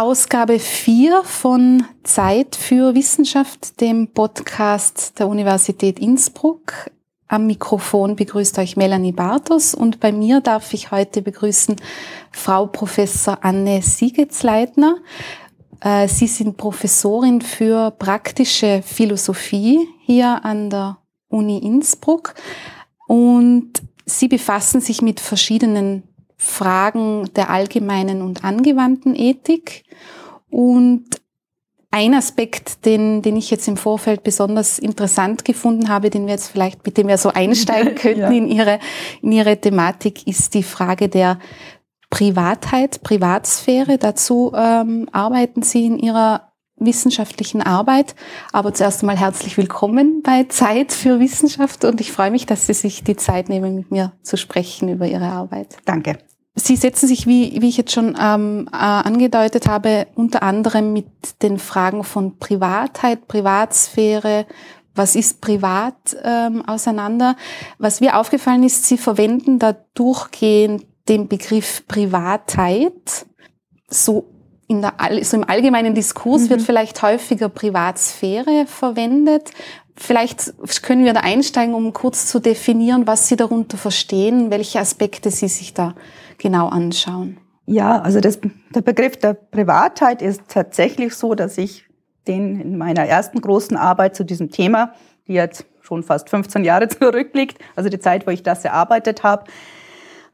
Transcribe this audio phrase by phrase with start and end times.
[0.00, 6.90] Ausgabe 4 von Zeit für Wissenschaft, dem Podcast der Universität Innsbruck.
[7.28, 11.76] Am Mikrofon begrüßt euch Melanie Bartos und bei mir darf ich heute begrüßen
[12.32, 14.96] Frau Professor Anne Siegetzleitner.
[15.82, 20.96] Äh, Sie sind Professorin für praktische Philosophie hier an der
[21.28, 22.36] Uni Innsbruck
[23.06, 26.04] und Sie befassen sich mit verschiedenen
[26.42, 29.84] Fragen der allgemeinen und angewandten Ethik.
[30.48, 31.04] Und
[31.90, 36.48] ein Aspekt, den, den ich jetzt im Vorfeld besonders interessant gefunden habe, den wir jetzt
[36.48, 38.30] vielleicht, mit dem wir so einsteigen könnten ja.
[38.30, 38.78] in, ihre,
[39.20, 41.38] in ihre Thematik, ist die Frage der
[42.08, 43.98] Privatheit, Privatsphäre.
[43.98, 48.14] Dazu ähm, arbeiten Sie in Ihrer wissenschaftlichen Arbeit.
[48.50, 52.72] Aber zuerst einmal herzlich willkommen bei Zeit für Wissenschaft und ich freue mich, dass Sie
[52.72, 55.76] sich die Zeit nehmen, mit mir zu sprechen über Ihre Arbeit.
[55.84, 56.18] Danke.
[56.56, 61.06] Sie setzen sich, wie, wie ich jetzt schon ähm, äh, angedeutet habe, unter anderem mit
[61.42, 64.46] den Fragen von Privatheit, Privatsphäre,
[64.94, 67.36] was ist privat ähm, auseinander.
[67.78, 73.26] Was mir aufgefallen ist, Sie verwenden da durchgehend den Begriff Privatheit.
[73.88, 74.26] So,
[74.66, 76.50] in der, so im allgemeinen Diskurs mhm.
[76.50, 79.50] wird vielleicht häufiger Privatsphäre verwendet.
[79.96, 85.30] Vielleicht können wir da einsteigen, um kurz zu definieren, was Sie darunter verstehen, welche Aspekte
[85.30, 85.94] Sie sich da
[86.40, 87.38] genau anschauen?
[87.66, 88.40] Ja, also das,
[88.74, 91.84] der Begriff der Privatheit ist tatsächlich so, dass ich
[92.26, 94.94] den in meiner ersten großen Arbeit zu diesem Thema,
[95.28, 99.44] die jetzt schon fast 15 Jahre zurückliegt, also die Zeit, wo ich das erarbeitet habe,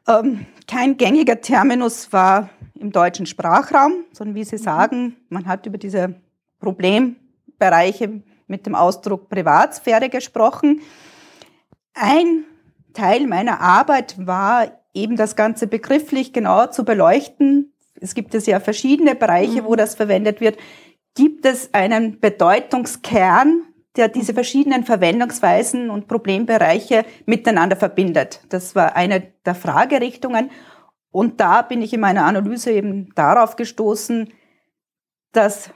[0.08, 5.78] ähm, kein gängiger Terminus war im deutschen Sprachraum, sondern wie Sie sagen, man hat über
[5.78, 6.14] diese
[6.60, 10.80] Problembereiche mit dem Ausdruck Privatsphäre gesprochen.
[11.94, 12.44] Ein
[12.94, 17.72] Teil meiner Arbeit war eben das Ganze begrifflich genauer zu beleuchten.
[18.00, 19.66] Es gibt es ja verschiedene Bereiche, mhm.
[19.66, 20.58] wo das verwendet wird.
[21.14, 23.62] Gibt es einen Bedeutungskern,
[23.96, 28.40] der diese verschiedenen Verwendungsweisen und Problembereiche miteinander verbindet?
[28.48, 30.50] Das war eine der Fragerichtungen.
[31.10, 34.30] Und da bin ich in meiner Analyse eben darauf gestoßen,
[35.32, 35.70] dass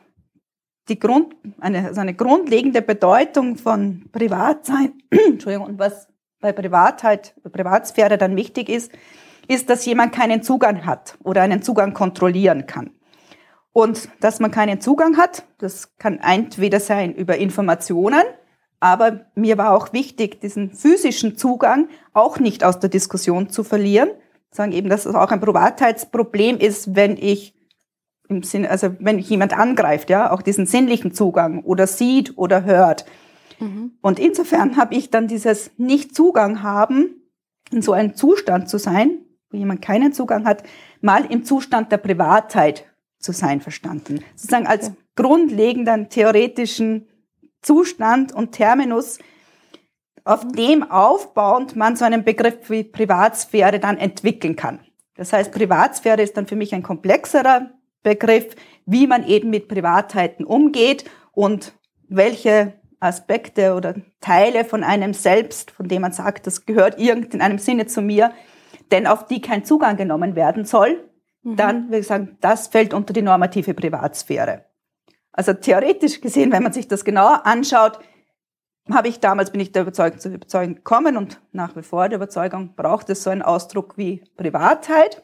[0.88, 6.08] die Grund, eine, also eine grundlegende Bedeutung von Privatsein, Entschuldigung, und was
[6.40, 8.92] bei Privatheit, Privatsphäre dann wichtig ist,
[9.48, 12.90] ist, dass jemand keinen Zugang hat oder einen Zugang kontrollieren kann.
[13.72, 18.22] Und dass man keinen Zugang hat, das kann entweder sein über Informationen,
[18.80, 24.10] aber mir war auch wichtig, diesen physischen Zugang auch nicht aus der Diskussion zu verlieren.
[24.50, 27.54] Sagen eben, dass es auch ein Privatheitsproblem ist, wenn ich
[28.28, 33.04] im Sinne, also wenn jemand angreift, ja, auch diesen sinnlichen Zugang oder sieht oder hört.
[33.60, 33.92] Mhm.
[34.00, 37.20] Und insofern habe ich dann dieses Nicht-Zugang haben,
[37.70, 39.18] in so einem Zustand zu sein,
[39.50, 40.62] wo jemand keinen Zugang hat,
[41.00, 42.86] mal im Zustand der Privatheit
[43.18, 44.24] zu sein verstanden.
[44.34, 44.96] Sozusagen als okay.
[45.16, 47.08] grundlegenden theoretischen
[47.62, 49.18] Zustand und Terminus,
[50.24, 50.52] auf mhm.
[50.52, 54.80] dem aufbauend man so einen Begriff wie Privatsphäre dann entwickeln kann.
[55.16, 57.70] Das heißt, Privatsphäre ist dann für mich ein komplexerer
[58.02, 58.54] Begriff,
[58.86, 61.74] wie man eben mit Privatheiten umgeht und
[62.08, 67.40] welche Aspekte oder Teile von einem selbst, von dem man sagt, das gehört irgend in
[67.40, 68.32] einem Sinne zu mir,
[68.90, 71.02] denn auf die kein Zugang genommen werden soll,
[71.42, 71.56] mhm.
[71.56, 74.66] dann würde ich sagen, das fällt unter die normative Privatsphäre.
[75.32, 77.98] Also theoretisch gesehen, wenn man sich das genauer anschaut,
[78.90, 82.16] habe ich damals, bin ich der Überzeugung zu Überzeugung gekommen und nach wie vor der
[82.16, 85.22] Überzeugung braucht es so einen Ausdruck wie Privatheit.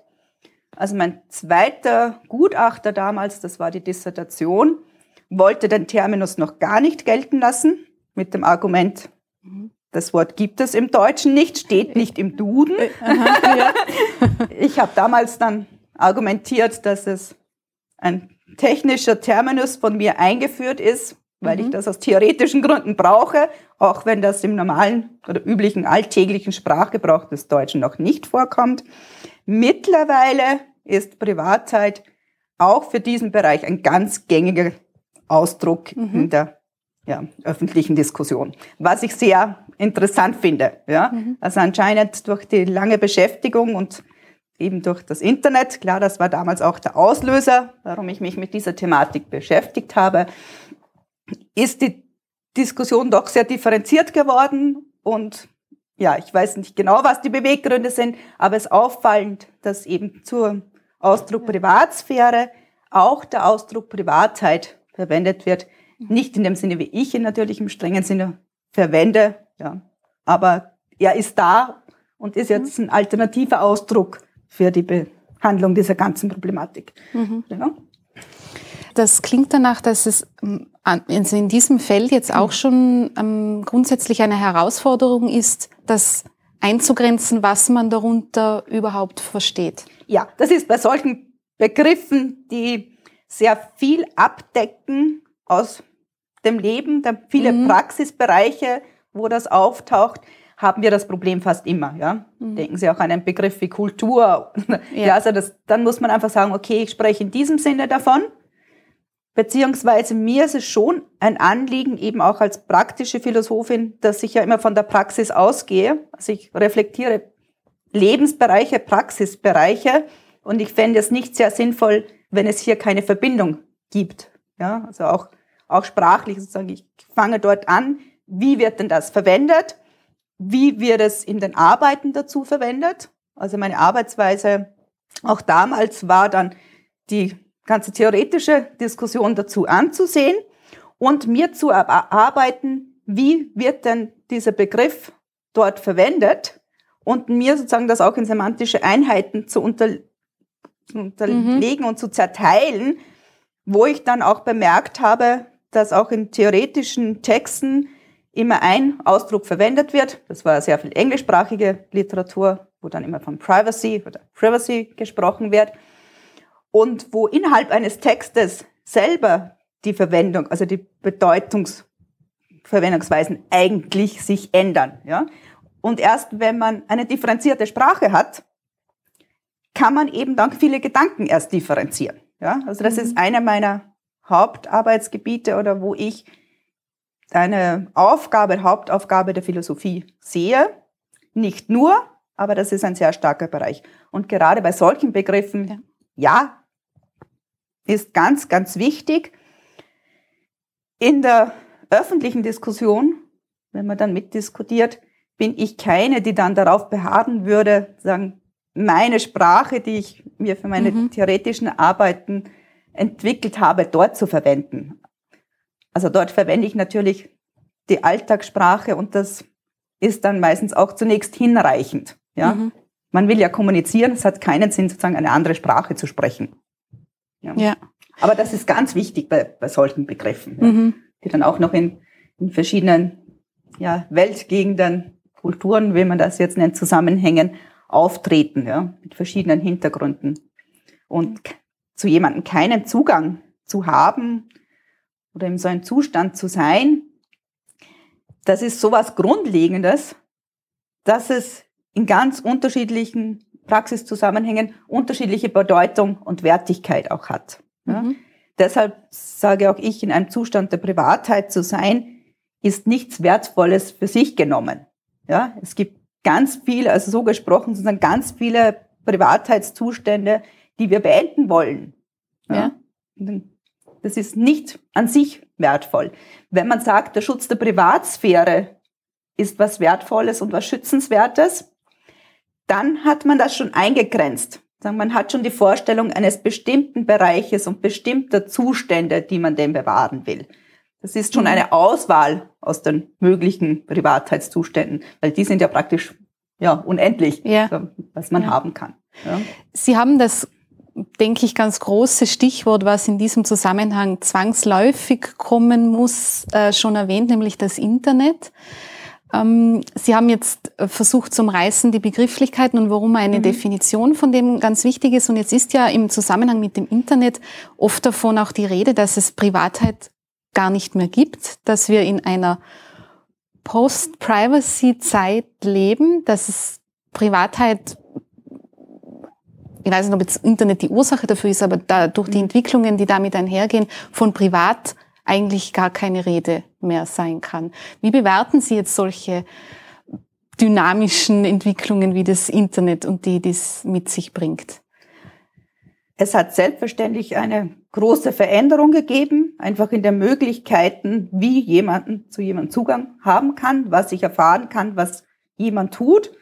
[0.77, 4.79] Also mein zweiter Gutachter damals, das war die Dissertation,
[5.31, 9.11] wollte den Terminus noch gar nicht gelten lassen, mit dem Argument,
[9.93, 12.77] das Wort gibt es im Deutschen nicht, steht nicht im Duden.
[12.79, 12.91] Äh,
[14.59, 17.35] ich habe damals dann argumentiert, dass es
[17.97, 21.71] ein technischer Terminus von mir eingeführt ist, weil ich mhm.
[21.71, 23.49] das aus theoretischen Gründen brauche,
[23.79, 28.85] auch wenn das im normalen oder üblichen alltäglichen Sprachgebrauch des Deutschen noch nicht vorkommt.
[29.47, 32.03] Mittlerweile ist Privatzeit
[32.59, 34.73] auch für diesen Bereich ein ganz gängiger
[35.29, 36.15] Ausdruck mhm.
[36.15, 36.61] in der
[37.07, 38.53] ja, öffentlichen Diskussion.
[38.79, 40.83] Was ich sehr interessant finde.
[40.87, 41.13] Ja?
[41.13, 41.37] Mhm.
[41.41, 44.03] Also anscheinend durch die lange Beschäftigung und
[44.59, 48.55] eben durch das Internet, klar, das war damals auch der Auslöser, warum ich mich mit
[48.55, 50.27] dieser Thematik beschäftigt habe,
[51.55, 52.03] ist die
[52.57, 55.49] Diskussion doch sehr differenziert geworden und
[55.99, 60.23] ja, ich weiß nicht genau, was die Beweggründe sind, aber es ist auffallend, dass eben
[60.25, 60.63] zur
[60.99, 62.51] Ausdruck Privatsphäre
[62.91, 65.67] auch der Ausdruck Privatheit verwendet wird.
[65.99, 68.39] Nicht in dem Sinne, wie ich ihn natürlich im strengen Sinne
[68.73, 69.81] verwende, ja.
[70.25, 71.83] aber er ist da
[72.19, 76.93] und ist jetzt ein alternativer Ausdruck für die Behandlung dieser ganzen Problematik.
[77.13, 77.45] Mhm.
[77.49, 77.71] Ja.
[78.95, 84.23] das klingt danach, dass es ähm, also in diesem Feld jetzt auch schon ähm, grundsätzlich
[84.23, 86.25] eine Herausforderung ist, das
[86.61, 89.85] einzugrenzen, was man darunter überhaupt versteht.
[90.07, 92.96] Ja, das ist bei solchen Begriffen, die
[93.37, 95.83] sehr viel abdecken aus
[96.45, 97.69] dem Leben, da viele mhm.
[97.69, 100.21] Praxisbereiche, wo das auftaucht,
[100.57, 101.95] haben wir das Problem fast immer.
[101.99, 102.25] Ja?
[102.39, 102.57] Mhm.
[102.57, 104.53] Denken Sie auch an einen Begriff wie Kultur.
[104.69, 107.89] Ja, ja also das, dann muss man einfach sagen, okay, ich spreche in diesem Sinne
[107.89, 108.23] davon.
[109.35, 114.43] Beziehungsweise mir ist es schon ein Anliegen, eben auch als praktische Philosophin, dass ich ja
[114.43, 116.07] immer von der Praxis ausgehe.
[116.11, 117.33] Also ich reflektiere
[117.93, 120.07] Lebensbereiche, Praxisbereiche
[120.43, 123.59] und ich fände es nicht sehr sinnvoll, wenn es hier keine Verbindung
[123.91, 124.31] gibt.
[124.59, 125.31] Ja, also auch,
[125.69, 126.69] auch sprachlich sozusagen.
[126.69, 127.99] Ich fange dort an.
[128.27, 129.77] Wie wird denn das verwendet?
[130.39, 133.11] Wie wird es in den Arbeiten dazu verwendet?
[133.35, 134.75] Also meine Arbeitsweise
[135.23, 136.55] auch damals war dann
[137.11, 140.37] die ganze theoretische Diskussion dazu anzusehen
[140.99, 145.13] und mir zu erarbeiten, wie wird denn dieser Begriff
[145.53, 146.61] dort verwendet
[147.05, 149.89] und mir sozusagen das auch in semantische Einheiten zu, unter,
[150.95, 151.89] unterlegen mhm.
[151.89, 152.99] und zu zerteilen,
[153.65, 157.89] wo ich dann auch bemerkt habe, dass auch in theoretischen Texten
[158.33, 160.21] immer ein Ausdruck verwendet wird.
[160.29, 165.73] Das war sehr viel englischsprachige Literatur, wo dann immer von Privacy oder Privacy gesprochen wird
[166.71, 175.01] und wo innerhalb eines Textes selber die Verwendung, also die Bedeutungsverwendungsweisen eigentlich sich ändern.
[175.05, 175.27] Ja?
[175.81, 178.45] Und erst wenn man eine differenzierte Sprache hat,
[179.77, 182.21] kann man eben dann viele Gedanken erst differenzieren.
[182.41, 182.61] Ja?
[182.67, 183.03] Also das mhm.
[183.03, 183.95] ist einer meiner
[184.29, 186.25] Hauptarbeitsgebiete oder wo ich
[187.31, 190.71] eine Aufgabe, Hauptaufgabe der Philosophie sehe.
[191.35, 192.03] Nicht nur,
[192.37, 193.83] aber das ist ein sehr starker Bereich.
[194.11, 195.79] Und gerade bei solchen Begriffen, ja,
[196.17, 196.63] ja
[197.85, 199.33] ist ganz, ganz wichtig.
[200.99, 201.53] In der
[201.91, 203.23] öffentlichen Diskussion,
[203.73, 205.01] wenn man dann mitdiskutiert,
[205.37, 208.41] bin ich keine, die dann darauf beharren würde, sagen,
[208.77, 211.11] meine Sprache, die ich mir für meine mhm.
[211.11, 212.45] theoretischen Arbeiten
[212.93, 215.01] entwickelt habe, dort zu verwenden.
[215.93, 217.31] Also dort verwende ich natürlich
[217.89, 219.45] die Alltagssprache und das
[220.01, 222.19] ist dann meistens auch zunächst hinreichend.
[222.35, 222.55] Ja?
[222.55, 222.73] Mhm.
[223.11, 226.57] Man will ja kommunizieren, es hat keinen Sinn, sozusagen eine andere Sprache zu sprechen.
[227.41, 227.55] Ja.
[227.57, 227.77] ja.
[228.21, 230.95] Aber das ist ganz wichtig bei, bei solchen Begriffen, ja, mhm.
[231.25, 232.03] die dann auch noch in,
[232.39, 233.19] in verschiedenen
[233.79, 237.53] ja, Weltgegenden, Kulturen, wie man das jetzt nennt, Zusammenhängen
[237.89, 240.39] auftreten, ja, mit verschiedenen Hintergründen.
[241.09, 241.41] Und
[241.95, 244.49] zu jemandem keinen Zugang zu haben
[245.35, 247.03] oder in so einem Zustand zu sein,
[248.45, 250.17] das ist sowas Grundlegendes,
[251.05, 257.63] dass es in ganz unterschiedlichen Praxiszusammenhängen unterschiedliche Bedeutung und Wertigkeit auch hat.
[257.87, 258.03] Ja?
[258.03, 258.17] Mhm.
[258.59, 262.23] Deshalb sage auch ich, in einem Zustand der Privatheit zu sein,
[262.63, 264.87] ist nichts Wertvolles für sich genommen.
[265.29, 270.43] Ja, es gibt ganz viele, also so gesprochen, sondern ganz viele Privatheitszustände,
[270.81, 271.95] die wir beenden wollen.
[272.49, 272.73] Ja?
[273.15, 273.41] ja.
[274.03, 276.11] Das ist nicht an sich wertvoll.
[276.51, 278.81] Wenn man sagt, der Schutz der Privatsphäre
[279.37, 281.73] ist was Wertvolles und was Schützenswertes,
[282.67, 284.63] dann hat man das schon eingegrenzt.
[284.83, 290.27] Man hat schon die Vorstellung eines bestimmten Bereiches und bestimmter Zustände, die man dem bewahren
[290.27, 290.47] will.
[291.01, 291.51] Das ist schon mhm.
[291.51, 296.17] eine Auswahl aus den möglichen Privatheitszuständen, weil die sind ja praktisch
[296.59, 297.89] ja, unendlich, ja.
[298.15, 298.49] was man ja.
[298.49, 298.95] haben kann.
[299.25, 299.41] Ja.
[299.73, 300.49] Sie haben das,
[301.21, 307.29] denke ich, ganz große Stichwort, was in diesem Zusammenhang zwangsläufig kommen muss, äh, schon erwähnt,
[307.31, 308.53] nämlich das Internet.
[309.33, 313.43] Ähm, Sie haben jetzt äh, versucht zum Reißen die Begrifflichkeiten und warum eine mhm.
[313.43, 315.29] Definition von dem ganz wichtig ist.
[315.29, 317.41] Und jetzt ist ja im Zusammenhang mit dem Internet
[317.77, 320.11] oft davon auch die Rede, dass es Privatheit
[320.55, 322.61] gar nicht mehr gibt, dass wir in einer
[323.67, 326.81] Post-Privacy-Zeit leben, dass es
[327.13, 327.99] Privatheit,
[329.83, 332.45] ich weiß nicht, ob jetzt Internet die Ursache dafür ist, aber da, durch die mhm.
[332.45, 334.95] Entwicklungen, die damit einhergehen, von Privat
[335.25, 337.73] eigentlich gar keine Rede mehr sein kann.
[338.01, 339.45] Wie bewerten Sie jetzt solche
[340.61, 344.81] dynamischen Entwicklungen wie das Internet und die, die es mit sich bringt?
[346.19, 352.71] Es hat selbstverständlich eine große Veränderung gegeben, einfach in den Möglichkeiten, wie jemanden zu jemandem
[352.71, 355.25] Zugang haben kann, was ich erfahren kann, was
[355.57, 356.33] jemand tut.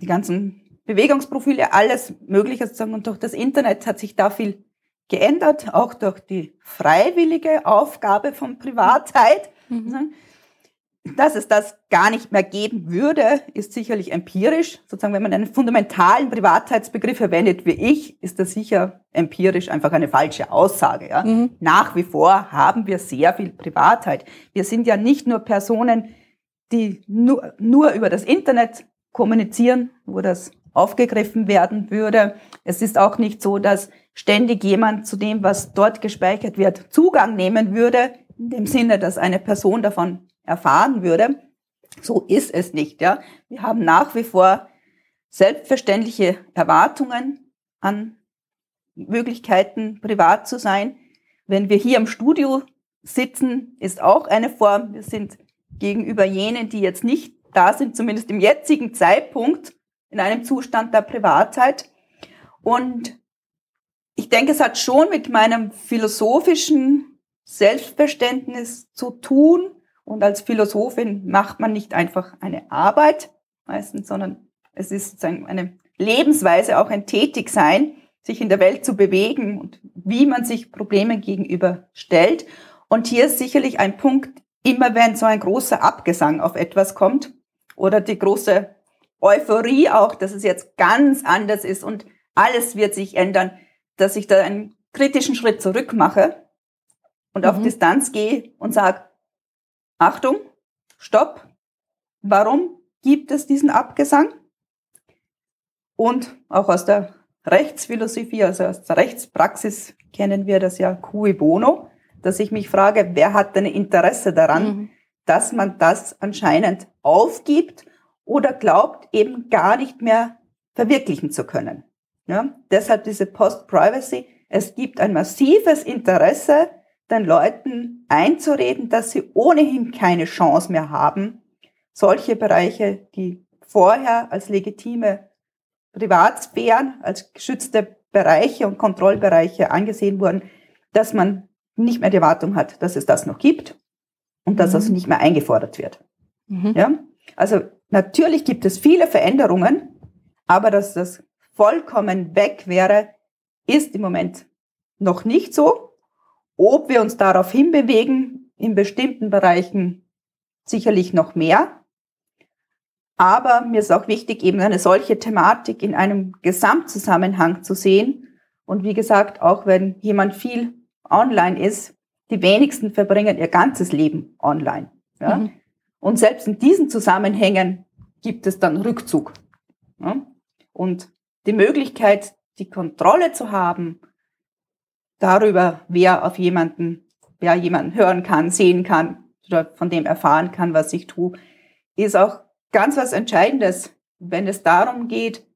[0.00, 2.94] Die ganzen Bewegungsprofile, alles Mögliche sozusagen.
[2.94, 4.64] Und durch das Internet hat sich da viel
[5.08, 9.50] geändert, auch durch die freiwillige Aufgabe von Privatheit.
[9.68, 10.12] Mhm.
[11.16, 14.80] Dass es das gar nicht mehr geben würde, ist sicherlich empirisch.
[14.86, 20.08] Sozusagen, wenn man einen fundamentalen Privatheitsbegriff verwendet wie ich, ist das sicher empirisch einfach eine
[20.08, 21.10] falsche Aussage.
[21.10, 21.22] Ja?
[21.22, 21.56] Mhm.
[21.60, 24.24] Nach wie vor haben wir sehr viel Privatheit.
[24.54, 26.14] Wir sind ja nicht nur Personen,
[26.72, 32.34] die nur, nur über das Internet kommunizieren, wo das aufgegriffen werden würde.
[32.64, 37.36] Es ist auch nicht so, dass ständig jemand zu dem, was dort gespeichert wird, Zugang
[37.36, 41.40] nehmen würde, in dem Sinne, dass eine Person davon erfahren würde.
[42.00, 43.00] So ist es nicht.
[43.00, 43.20] Ja.
[43.48, 44.68] Wir haben nach wie vor
[45.30, 48.16] selbstverständliche Erwartungen an
[48.94, 50.96] Möglichkeiten, privat zu sein.
[51.46, 52.62] Wenn wir hier im Studio
[53.02, 54.94] sitzen, ist auch eine Form.
[54.94, 55.38] Wir sind
[55.78, 59.74] gegenüber jenen, die jetzt nicht da sind, zumindest im jetzigen Zeitpunkt,
[60.10, 61.90] in einem Zustand der Privatheit.
[62.62, 63.18] Und
[64.14, 69.70] ich denke, es hat schon mit meinem philosophischen Selbstverständnis zu tun,
[70.04, 73.30] und als Philosophin macht man nicht einfach eine Arbeit
[73.66, 78.96] meistens, sondern es ist sozusagen eine Lebensweise, auch ein Tätigsein, sich in der Welt zu
[78.96, 82.46] bewegen und wie man sich Problemen gegenüber stellt.
[82.88, 87.32] Und hier ist sicherlich ein Punkt, immer wenn so ein großer Abgesang auf etwas kommt
[87.76, 88.74] oder die große
[89.20, 93.52] Euphorie auch, dass es jetzt ganz anders ist und alles wird sich ändern,
[93.96, 96.36] dass ich da einen kritischen Schritt zurück mache
[97.32, 97.50] und mhm.
[97.50, 99.02] auf Distanz gehe und sage,
[99.98, 100.36] Achtung,
[100.98, 101.46] Stopp.
[102.22, 104.32] Warum gibt es diesen Abgesang?
[105.96, 107.14] Und auch aus der
[107.46, 111.90] Rechtsphilosophie, also aus der Rechtspraxis kennen wir das ja cui bono,
[112.22, 114.90] dass ich mich frage, wer hat denn Interesse daran, mhm.
[115.26, 117.84] dass man das anscheinend aufgibt
[118.24, 120.38] oder glaubt, eben gar nicht mehr
[120.74, 121.84] verwirklichen zu können.
[122.26, 122.54] Ja?
[122.70, 124.26] Deshalb diese Post-Privacy.
[124.48, 126.70] Es gibt ein massives Interesse
[127.10, 131.42] den Leuten einzureden, dass sie ohnehin keine Chance mehr haben,
[131.92, 135.30] solche Bereiche, die vorher als legitime
[135.92, 140.42] Privatsphären, als geschützte Bereiche und Kontrollbereiche angesehen wurden,
[140.92, 143.78] dass man nicht mehr die Erwartung hat, dass es das noch gibt
[144.44, 144.74] und dass mhm.
[144.74, 146.04] das nicht mehr eingefordert wird.
[146.46, 146.74] Mhm.
[146.76, 146.92] Ja?
[147.36, 150.00] Also natürlich gibt es viele Veränderungen,
[150.46, 153.08] aber dass das vollkommen weg wäre,
[153.66, 154.46] ist im Moment
[154.98, 155.93] noch nicht so.
[156.56, 160.08] Ob wir uns darauf hinbewegen, in bestimmten Bereichen
[160.64, 161.80] sicherlich noch mehr.
[163.16, 168.38] Aber mir ist auch wichtig, eben eine solche Thematik in einem Gesamtzusammenhang zu sehen.
[168.64, 170.74] Und wie gesagt, auch wenn jemand viel
[171.08, 171.94] online ist,
[172.30, 174.90] die wenigsten verbringen ihr ganzes Leben online.
[175.20, 175.36] Ja?
[175.36, 175.52] Mhm.
[176.00, 177.84] Und selbst in diesen Zusammenhängen
[178.22, 179.32] gibt es dann Rückzug.
[179.98, 180.26] Ja?
[180.72, 181.12] Und
[181.46, 184.00] die Möglichkeit, die Kontrolle zu haben
[185.24, 187.06] darüber, wer auf jemanden,
[187.40, 191.32] wer jemanden hören kann, sehen kann oder von dem erfahren kann, was ich tue,
[191.96, 192.40] ist auch
[192.72, 195.46] ganz was Entscheidendes, wenn es darum geht,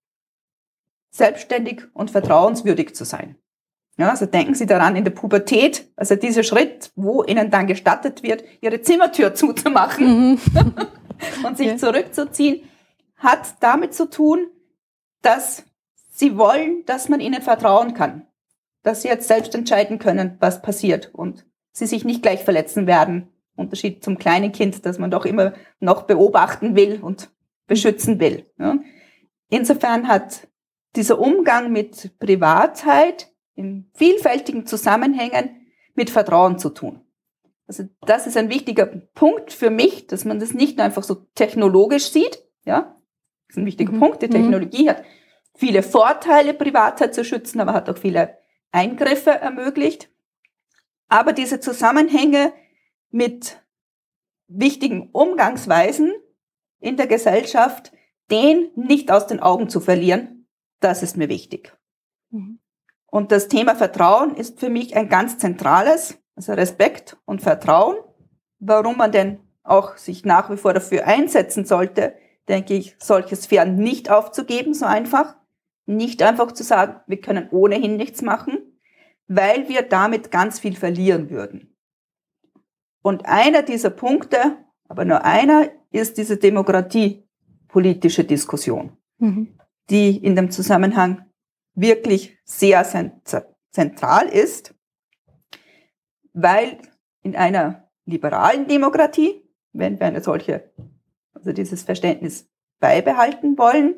[1.11, 3.37] selbstständig und vertrauenswürdig zu sein.
[3.99, 8.23] Ja, also denken Sie daran in der Pubertät, also dieser Schritt, wo Ihnen dann gestattet
[8.23, 10.39] wird, Ihre Zimmertür zuzumachen mhm.
[11.45, 11.77] und sich ja.
[11.77, 12.63] zurückzuziehen,
[13.17, 14.47] hat damit zu tun,
[15.21, 15.65] dass
[16.11, 18.28] Sie wollen, dass man Ihnen vertrauen kann
[18.83, 23.29] dass sie jetzt selbst entscheiden können, was passiert und sie sich nicht gleich verletzen werden.
[23.57, 27.31] Unterschied zum kleinen Kind, das man doch immer noch beobachten will und
[27.67, 28.47] beschützen will.
[28.59, 28.79] Ja.
[29.51, 30.49] Insofern hat
[30.97, 37.01] dieser Umgang mit Privatheit in vielfältigen Zusammenhängen mit Vertrauen zu tun.
[37.67, 41.17] Also das ist ein wichtiger Punkt für mich, dass man das nicht nur einfach so
[41.35, 42.43] technologisch sieht.
[42.65, 42.97] Ja,
[43.47, 44.01] das ist ein wichtiger mhm.
[44.01, 44.23] Punkt.
[44.23, 45.03] Die Technologie hat
[45.55, 48.38] viele Vorteile, Privatheit zu schützen, aber hat auch viele
[48.73, 50.11] Eingriffe ermöglicht.
[51.09, 52.53] Aber diese Zusammenhänge
[53.11, 53.63] mit
[54.47, 56.13] wichtigen Umgangsweisen
[56.81, 57.93] in der Gesellschaft,
[58.31, 60.47] den nicht aus den Augen zu verlieren,
[60.81, 61.77] das ist mir wichtig.
[62.31, 62.61] Mhm.
[63.07, 67.97] Und das Thema Vertrauen ist für mich ein ganz zentrales, also Respekt und Vertrauen.
[68.59, 72.15] Warum man denn auch sich nach wie vor dafür einsetzen sollte,
[72.49, 75.37] denke ich, solche Sphären nicht aufzugeben, so einfach.
[75.89, 78.59] Nicht einfach zu sagen, wir können ohnehin nichts machen,
[79.27, 81.75] weil wir damit ganz viel verlieren würden.
[83.01, 89.59] Und einer dieser Punkte, aber nur einer, ist diese demokratiepolitische Diskussion, mhm.
[89.89, 91.25] die in dem Zusammenhang
[91.75, 92.85] wirklich sehr
[93.71, 94.75] zentral ist,
[96.35, 96.77] weil
[97.23, 99.43] in einer liberalen Demokratie,
[99.73, 100.71] wenn wir eine solche,
[101.33, 103.97] also dieses Verständnis beibehalten wollen,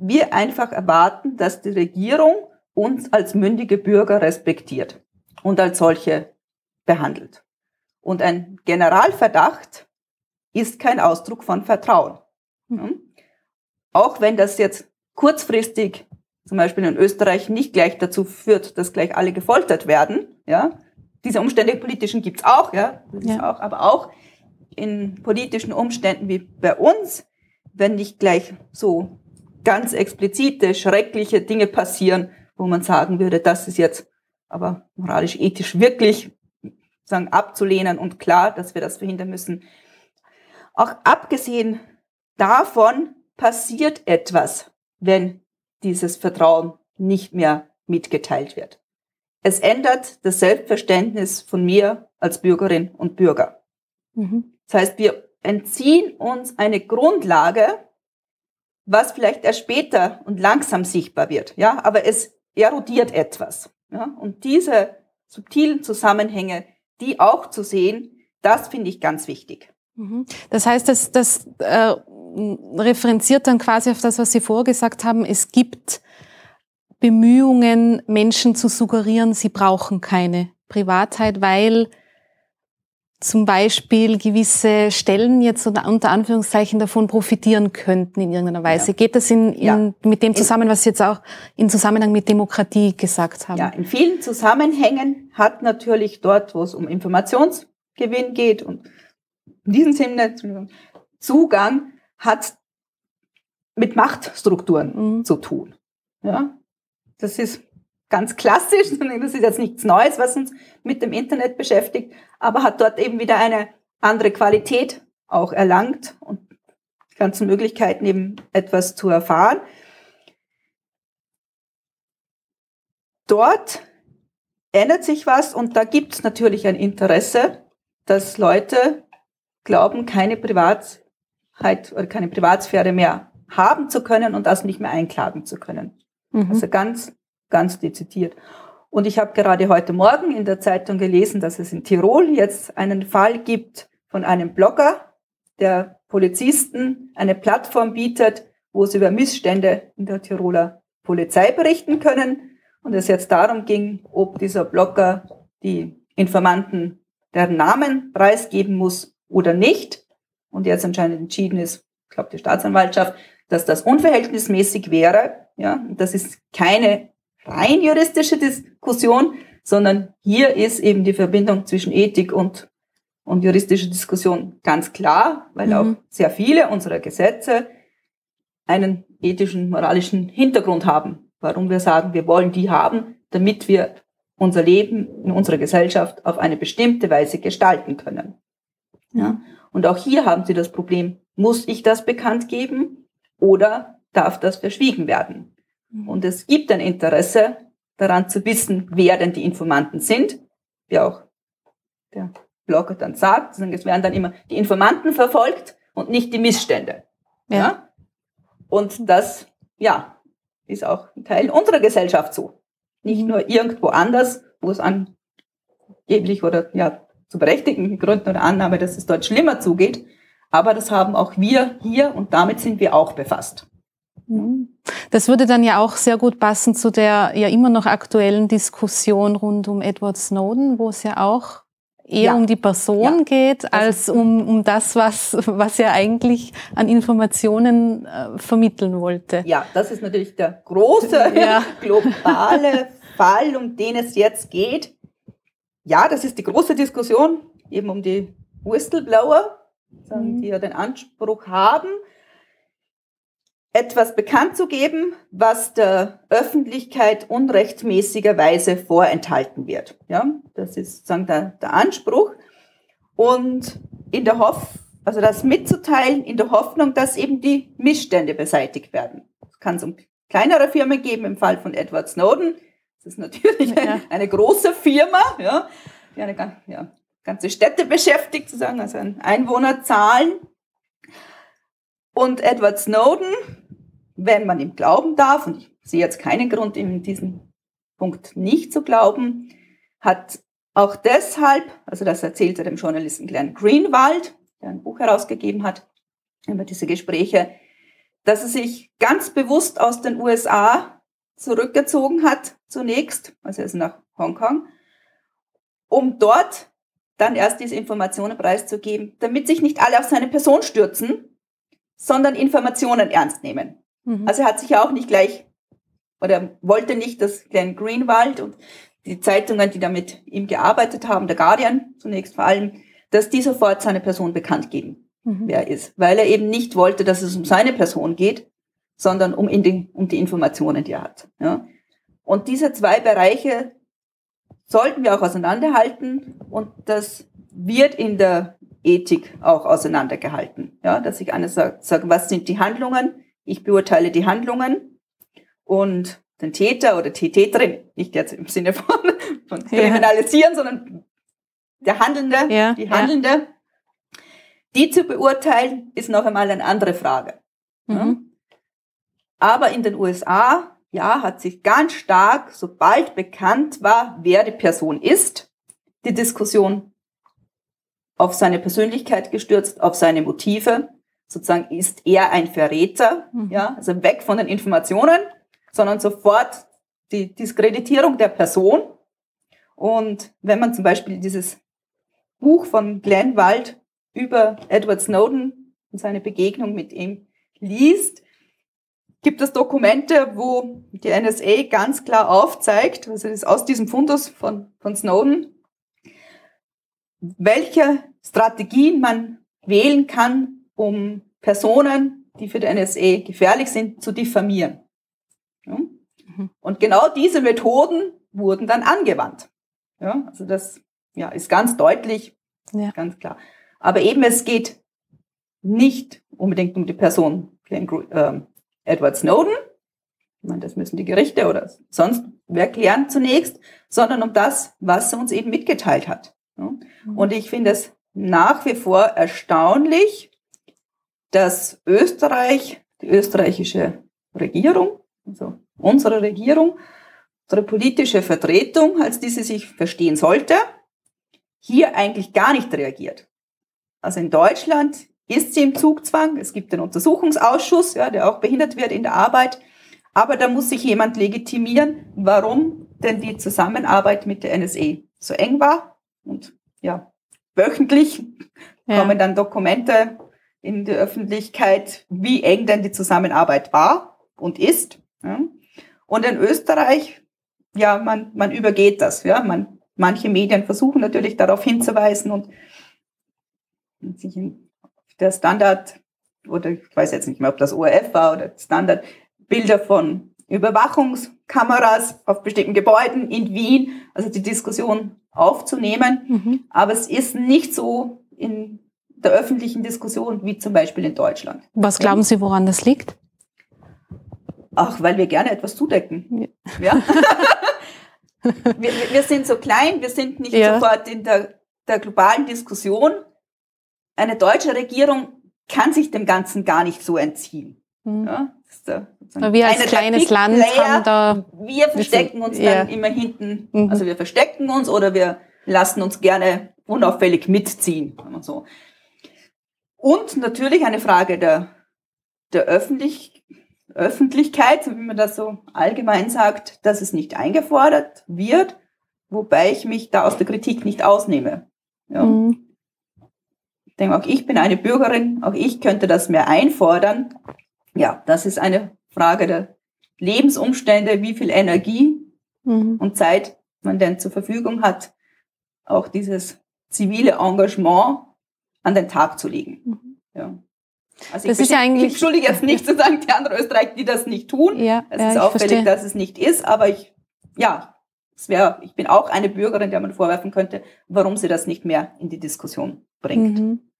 [0.00, 2.34] wir einfach erwarten, dass die Regierung
[2.74, 5.04] uns als mündige Bürger respektiert
[5.42, 6.32] und als solche
[6.86, 7.44] behandelt.
[8.00, 9.88] Und ein Generalverdacht
[10.52, 12.18] ist kein Ausdruck von Vertrauen.
[12.68, 13.00] Mhm.
[13.92, 16.06] Auch wenn das jetzt kurzfristig
[16.46, 20.78] zum Beispiel in Österreich nicht gleich dazu führt, dass gleich alle gefoltert werden, ja,
[21.24, 23.50] diese Umstände politischen gibt's auch, ja, ja.
[23.50, 24.10] Auch, aber auch
[24.74, 27.26] in politischen Umständen wie bei uns,
[27.74, 29.20] wenn nicht gleich so
[29.64, 34.08] ganz explizite, schreckliche Dinge passieren, wo man sagen würde, das ist jetzt
[34.48, 36.30] aber moralisch, ethisch wirklich
[37.04, 39.64] sagen, abzulehnen und klar, dass wir das verhindern müssen.
[40.74, 41.80] Auch abgesehen
[42.36, 45.42] davon passiert etwas, wenn
[45.82, 48.80] dieses Vertrauen nicht mehr mitgeteilt wird.
[49.42, 53.62] Es ändert das Selbstverständnis von mir als Bürgerin und Bürger.
[54.14, 54.58] Mhm.
[54.68, 57.78] Das heißt, wir entziehen uns eine Grundlage,
[58.90, 61.54] was vielleicht erst später und langsam sichtbar wird.
[61.56, 63.70] Ja, aber es erodiert etwas.
[63.92, 66.64] Ja, und diese subtilen Zusammenhänge,
[67.00, 69.72] die auch zu sehen, das finde ich ganz wichtig.
[69.94, 70.26] Mhm.
[70.50, 71.94] Das heißt, das, das äh,
[72.76, 75.24] referenziert dann quasi auf das, was Sie vorgesagt haben.
[75.24, 76.00] Es gibt
[76.98, 81.88] Bemühungen, Menschen zu suggerieren, sie brauchen keine Privatheit, weil
[83.20, 88.88] zum Beispiel gewisse Stellen jetzt unter Anführungszeichen davon profitieren könnten in irgendeiner Weise.
[88.88, 88.92] Ja.
[88.94, 89.92] Geht das in, in ja.
[90.02, 91.20] mit dem zusammen, was Sie jetzt auch
[91.54, 93.58] in Zusammenhang mit Demokratie gesagt haben?
[93.58, 98.88] Ja, in vielen Zusammenhängen hat natürlich dort, wo es um Informationsgewinn geht und
[99.66, 100.34] in diesem Sinne
[101.18, 102.54] Zugang, hat
[103.76, 105.24] mit Machtstrukturen mhm.
[105.24, 105.74] zu tun.
[106.22, 106.56] Ja,
[107.18, 107.62] das ist
[108.10, 110.52] ganz klassisch, das ist jetzt nichts Neues, was uns
[110.82, 113.68] mit dem Internet beschäftigt, aber hat dort eben wieder eine
[114.00, 116.40] andere Qualität auch erlangt und
[117.12, 119.60] die ganzen Möglichkeiten eben etwas zu erfahren.
[123.26, 123.82] Dort
[124.72, 127.64] ändert sich was und da gibt es natürlich ein Interesse,
[128.06, 129.04] dass Leute
[129.62, 135.44] glauben, keine Privatheit oder keine Privatsphäre mehr haben zu können und das nicht mehr einklagen
[135.44, 136.02] zu können.
[136.32, 136.50] Mhm.
[136.50, 137.12] Also ganz
[137.50, 138.34] ganz dezidiert.
[138.88, 142.76] Und ich habe gerade heute Morgen in der Zeitung gelesen, dass es in Tirol jetzt
[142.76, 145.14] einen Fall gibt von einem Blogger,
[145.60, 152.58] der Polizisten eine Plattform bietet, wo sie über Missstände in der Tiroler Polizei berichten können.
[152.82, 155.24] Und es jetzt darum ging, ob dieser Blogger
[155.62, 160.06] die Informanten deren Namen preisgeben muss oder nicht.
[160.50, 163.14] Und jetzt anscheinend entschieden ist, ich glaube die Staatsanwaltschaft,
[163.48, 165.46] dass das unverhältnismäßig wäre.
[165.56, 167.09] Ja, das ist keine
[167.44, 172.68] rein juristische Diskussion, sondern hier ist eben die Verbindung zwischen Ethik und,
[173.24, 175.72] und juristischer Diskussion ganz klar, weil mhm.
[175.74, 177.66] auch sehr viele unserer Gesetze
[178.66, 181.30] einen ethischen, moralischen Hintergrund haben.
[181.40, 183.94] Warum wir sagen, wir wollen die haben, damit wir
[184.36, 188.34] unser Leben in unserer Gesellschaft auf eine bestimmte Weise gestalten können.
[189.12, 189.40] Ja?
[189.72, 194.56] Und auch hier haben Sie das Problem, muss ich das bekannt geben oder darf das
[194.56, 195.56] verschwiegen werden?
[195.90, 196.08] Mhm.
[196.08, 197.56] Und es gibt ein Interesse
[197.96, 200.38] daran zu wissen, wer denn die Informanten sind,
[200.88, 201.22] wie auch
[202.14, 202.32] der
[202.66, 203.58] Blogger dann sagt.
[203.58, 207.04] Es werden dann immer die Informanten verfolgt und nicht die Missstände.
[207.48, 207.56] Ja.
[207.56, 207.88] ja?
[208.68, 210.16] Und das, ja,
[210.66, 212.62] ist auch ein Teil unserer Gesellschaft so.
[213.02, 213.28] Nicht mhm.
[213.28, 219.06] nur irgendwo anders, wo es angeblich oder ja, zu berechtigten Gründen oder Annahme, dass es
[219.06, 220.06] dort schlimmer zugeht.
[220.50, 223.69] Aber das haben auch wir hier und damit sind wir auch befasst.
[224.30, 224.68] Mhm.
[225.10, 229.36] Das würde dann ja auch sehr gut passen zu der ja immer noch aktuellen Diskussion
[229.36, 231.62] rund um Edward Snowden, wo es ja auch
[232.04, 232.34] eher ja.
[232.34, 233.24] um die Person ja.
[233.24, 239.42] geht, als um, um das, was, was er eigentlich an Informationen äh, vermitteln wollte.
[239.46, 241.62] Ja, das ist natürlich der große, ja.
[241.80, 244.94] globale Fall, um den es jetzt geht.
[245.84, 247.40] Ja, das ist die große Diskussion,
[247.70, 249.58] eben um die Whistleblower,
[250.10, 250.40] mhm.
[250.40, 251.88] die ja den Anspruch haben,
[253.72, 259.96] etwas bekannt zu geben, was der Öffentlichkeit unrechtmäßigerweise vorenthalten wird.
[260.08, 262.32] Ja, das ist sozusagen der, der Anspruch.
[263.14, 263.78] Und
[264.10, 264.70] in der Hoff,
[265.04, 269.28] also das mitzuteilen in der Hoffnung, dass eben die Missstände beseitigt werden.
[269.48, 269.94] Es kann so
[270.28, 272.54] kleinere Firmen geben, im Fall von Edward Snowden.
[272.96, 273.76] Das ist natürlich ja.
[273.76, 275.68] eine, eine, große Firma, ja,
[276.16, 276.88] die eine ja,
[277.22, 280.32] ganze Städte beschäftigt, sozusagen, also an Einwohnerzahlen.
[282.20, 283.34] Und Edward Snowden
[284.24, 287.52] wenn man ihm glauben darf, und ich sehe jetzt keinen Grund, ihm in diesem
[287.96, 289.54] Punkt nicht zu glauben,
[290.00, 290.40] hat
[290.74, 295.88] auch deshalb, also das erzählte dem Journalisten Glenn Greenwald, der ein Buch herausgegeben hat
[296.46, 297.54] über diese Gespräche,
[298.24, 301.02] dass er sich ganz bewusst aus den USA
[301.36, 304.66] zurückgezogen hat, zunächst, also er ist nach Hongkong,
[305.88, 306.70] um dort
[307.16, 311.29] dann erst diese Informationen preiszugeben, damit sich nicht alle auf seine Person stürzen,
[312.02, 313.76] sondern Informationen ernst nehmen.
[314.04, 314.26] Mhm.
[314.26, 315.44] Also er hat sich ja auch nicht gleich
[316.22, 318.56] oder wollte nicht, dass Glenn Greenwald und
[319.04, 323.42] die Zeitungen, die da mit ihm gearbeitet haben, der Guardian zunächst vor allem, dass die
[323.42, 325.42] sofort seine Person bekannt geben, mhm.
[325.44, 325.92] wer er ist.
[325.98, 328.50] Weil er eben nicht wollte, dass es um seine Person geht,
[328.96, 331.28] sondern um, in die, um die Informationen, die er hat.
[331.38, 331.66] Ja.
[332.24, 333.72] Und diese zwei Bereiche
[334.66, 340.78] sollten wir auch auseinanderhalten und das wird in der Ethik auch auseinandergehalten.
[340.82, 343.24] Ja, dass ich eines sage, sag, was sind die Handlungen?
[343.44, 345.00] Ich beurteile die Handlungen
[345.64, 348.96] und den Täter oder die Täterin, nicht jetzt im Sinne von,
[349.48, 350.56] von kriminalisieren, ja.
[350.56, 351.04] sondern
[351.80, 353.46] der Handelnde, ja, die Handelnde, ja.
[354.74, 357.40] die zu beurteilen, ist noch einmal eine andere Frage.
[357.86, 358.32] Mhm.
[359.38, 365.00] Aber in den USA ja, hat sich ganz stark, sobald bekannt war, wer die Person
[365.00, 365.52] ist,
[366.04, 366.92] die Diskussion
[368.20, 370.90] auf seine Persönlichkeit gestürzt, auf seine Motive.
[371.26, 373.50] Sozusagen ist er ein Verräter, mhm.
[373.50, 375.20] ja, also weg von den Informationen,
[375.72, 376.66] sondern sofort
[377.12, 378.82] die Diskreditierung der Person.
[379.74, 381.58] Und wenn man zum Beispiel dieses
[382.38, 383.80] Buch von Glenn Wald
[384.12, 387.26] über Edward Snowden und seine Begegnung mit ihm
[387.58, 388.22] liest,
[389.22, 394.28] gibt es Dokumente, wo die NSA ganz klar aufzeigt, also das ist aus diesem Fundus
[394.28, 395.54] von, von Snowden,
[397.20, 404.80] welche Strategien man wählen kann, um Personen, die für die NSA gefährlich sind, zu diffamieren.
[405.66, 405.76] Ja?
[405.76, 406.50] Mhm.
[406.60, 409.50] Und genau diese Methoden wurden dann angewandt.
[410.00, 410.80] Ja, also das
[411.14, 412.36] ja, ist ganz deutlich,
[412.72, 412.90] ja.
[412.92, 413.36] ganz klar.
[413.78, 414.82] Aber eben es geht
[415.62, 418.46] nicht unbedingt um die Person ähm,
[418.84, 419.52] Edward Snowden,
[420.42, 425.12] ich meine, das müssen die Gerichte oder sonst wer klären zunächst, sondern um das, was
[425.12, 426.34] er uns eben mitgeteilt hat.
[426.60, 427.18] Mhm.
[427.18, 430.30] Und ich finde es nach wie vor erstaunlich,
[431.30, 434.02] dass Österreich, die österreichische
[434.34, 436.78] Regierung, also unsere Regierung,
[437.48, 440.54] unsere politische Vertretung, als diese sich verstehen sollte,
[441.60, 443.28] hier eigentlich gar nicht reagiert.
[444.00, 444.96] Also in Deutschland
[445.28, 446.36] ist sie im Zugzwang.
[446.38, 449.60] Es gibt den Untersuchungsausschuss, ja, der auch behindert wird in der Arbeit.
[450.12, 455.60] Aber da muss sich jemand legitimieren, warum denn die Zusammenarbeit mit der NSE so eng
[455.60, 455.89] war.
[456.24, 457.12] Und ja,
[457.54, 458.22] wöchentlich
[458.86, 459.00] ja.
[459.00, 460.18] kommen dann Dokumente
[460.62, 464.98] in die Öffentlichkeit, wie eng denn die Zusammenarbeit war und ist.
[465.22, 465.40] Ja.
[466.06, 467.22] Und in Österreich,
[467.74, 469.22] ja, man, man übergeht das.
[469.22, 469.42] Ja.
[469.42, 472.48] Man, manche Medien versuchen natürlich darauf hinzuweisen und
[474.16, 474.38] sich
[475.20, 476.00] der Standard,
[476.48, 479.04] oder ich weiß jetzt nicht mehr, ob das ORF war oder Standard,
[479.38, 486.22] Bilder von Überwachungskameras auf bestimmten Gebäuden in Wien, also die Diskussion aufzunehmen.
[486.26, 486.64] Mhm.
[486.70, 491.62] Aber es ist nicht so in der öffentlichen Diskussion wie zum Beispiel in Deutschland.
[491.74, 493.16] Was glauben Sie, woran das liegt?
[494.74, 496.48] Ach, weil wir gerne etwas zudecken.
[496.80, 496.96] Ja.
[496.96, 497.02] ja?
[498.78, 500.80] wir, wir, sind so klein, wir sind nicht ja.
[500.80, 503.12] sofort in der, der globalen Diskussion
[504.16, 505.28] eine deutsche Regierung
[505.68, 507.79] kann sich dem Ganzen gar nicht so entziehen.
[508.04, 508.26] Mhm.
[508.26, 508.52] Ja,
[508.86, 511.44] da, wir als kleines Land haben da.
[511.52, 512.76] Wir verstecken uns ja.
[512.76, 513.68] dann immer hinten.
[513.72, 513.90] Mhm.
[513.90, 518.16] Also wir verstecken uns oder wir lassen uns gerne unauffällig mitziehen.
[518.40, 518.64] So.
[519.96, 521.74] Und natürlich eine Frage der,
[522.52, 523.44] der Öffentlich,
[523.94, 528.78] Öffentlichkeit, wie man das so allgemein sagt, dass es nicht eingefordert wird,
[529.28, 531.68] wobei ich mich da aus der Kritik nicht ausnehme.
[532.08, 532.24] Ja.
[532.24, 532.70] Mhm
[534.00, 537.34] denke, auch ich bin eine Bürgerin, auch ich könnte das mehr einfordern.
[537.94, 539.76] Ja, das ist eine Frage der
[540.18, 542.20] Lebensumstände, wie viel Energie
[542.64, 542.96] mhm.
[542.98, 545.14] und Zeit man denn zur Verfügung hat,
[545.84, 546.58] auch dieses
[546.90, 548.20] zivile Engagement
[548.82, 549.80] an den Tag zu legen.
[549.84, 550.20] Mhm.
[550.34, 550.58] Ja.
[551.32, 553.94] Also das ich ist ja eigentlich, ich entschuldige jetzt nicht zu sagen, die anderen Österreicher,
[553.94, 554.78] die das nicht tun.
[554.78, 557.14] Ja, es ja, ist auffällig, dass es nicht ist, aber ich,
[557.56, 557.96] ja,
[558.34, 561.84] es wäre, ich bin auch eine Bürgerin, der man vorwerfen könnte, warum sie das nicht
[561.84, 563.58] mehr in die Diskussion bringt.
[563.58, 563.90] Mhm.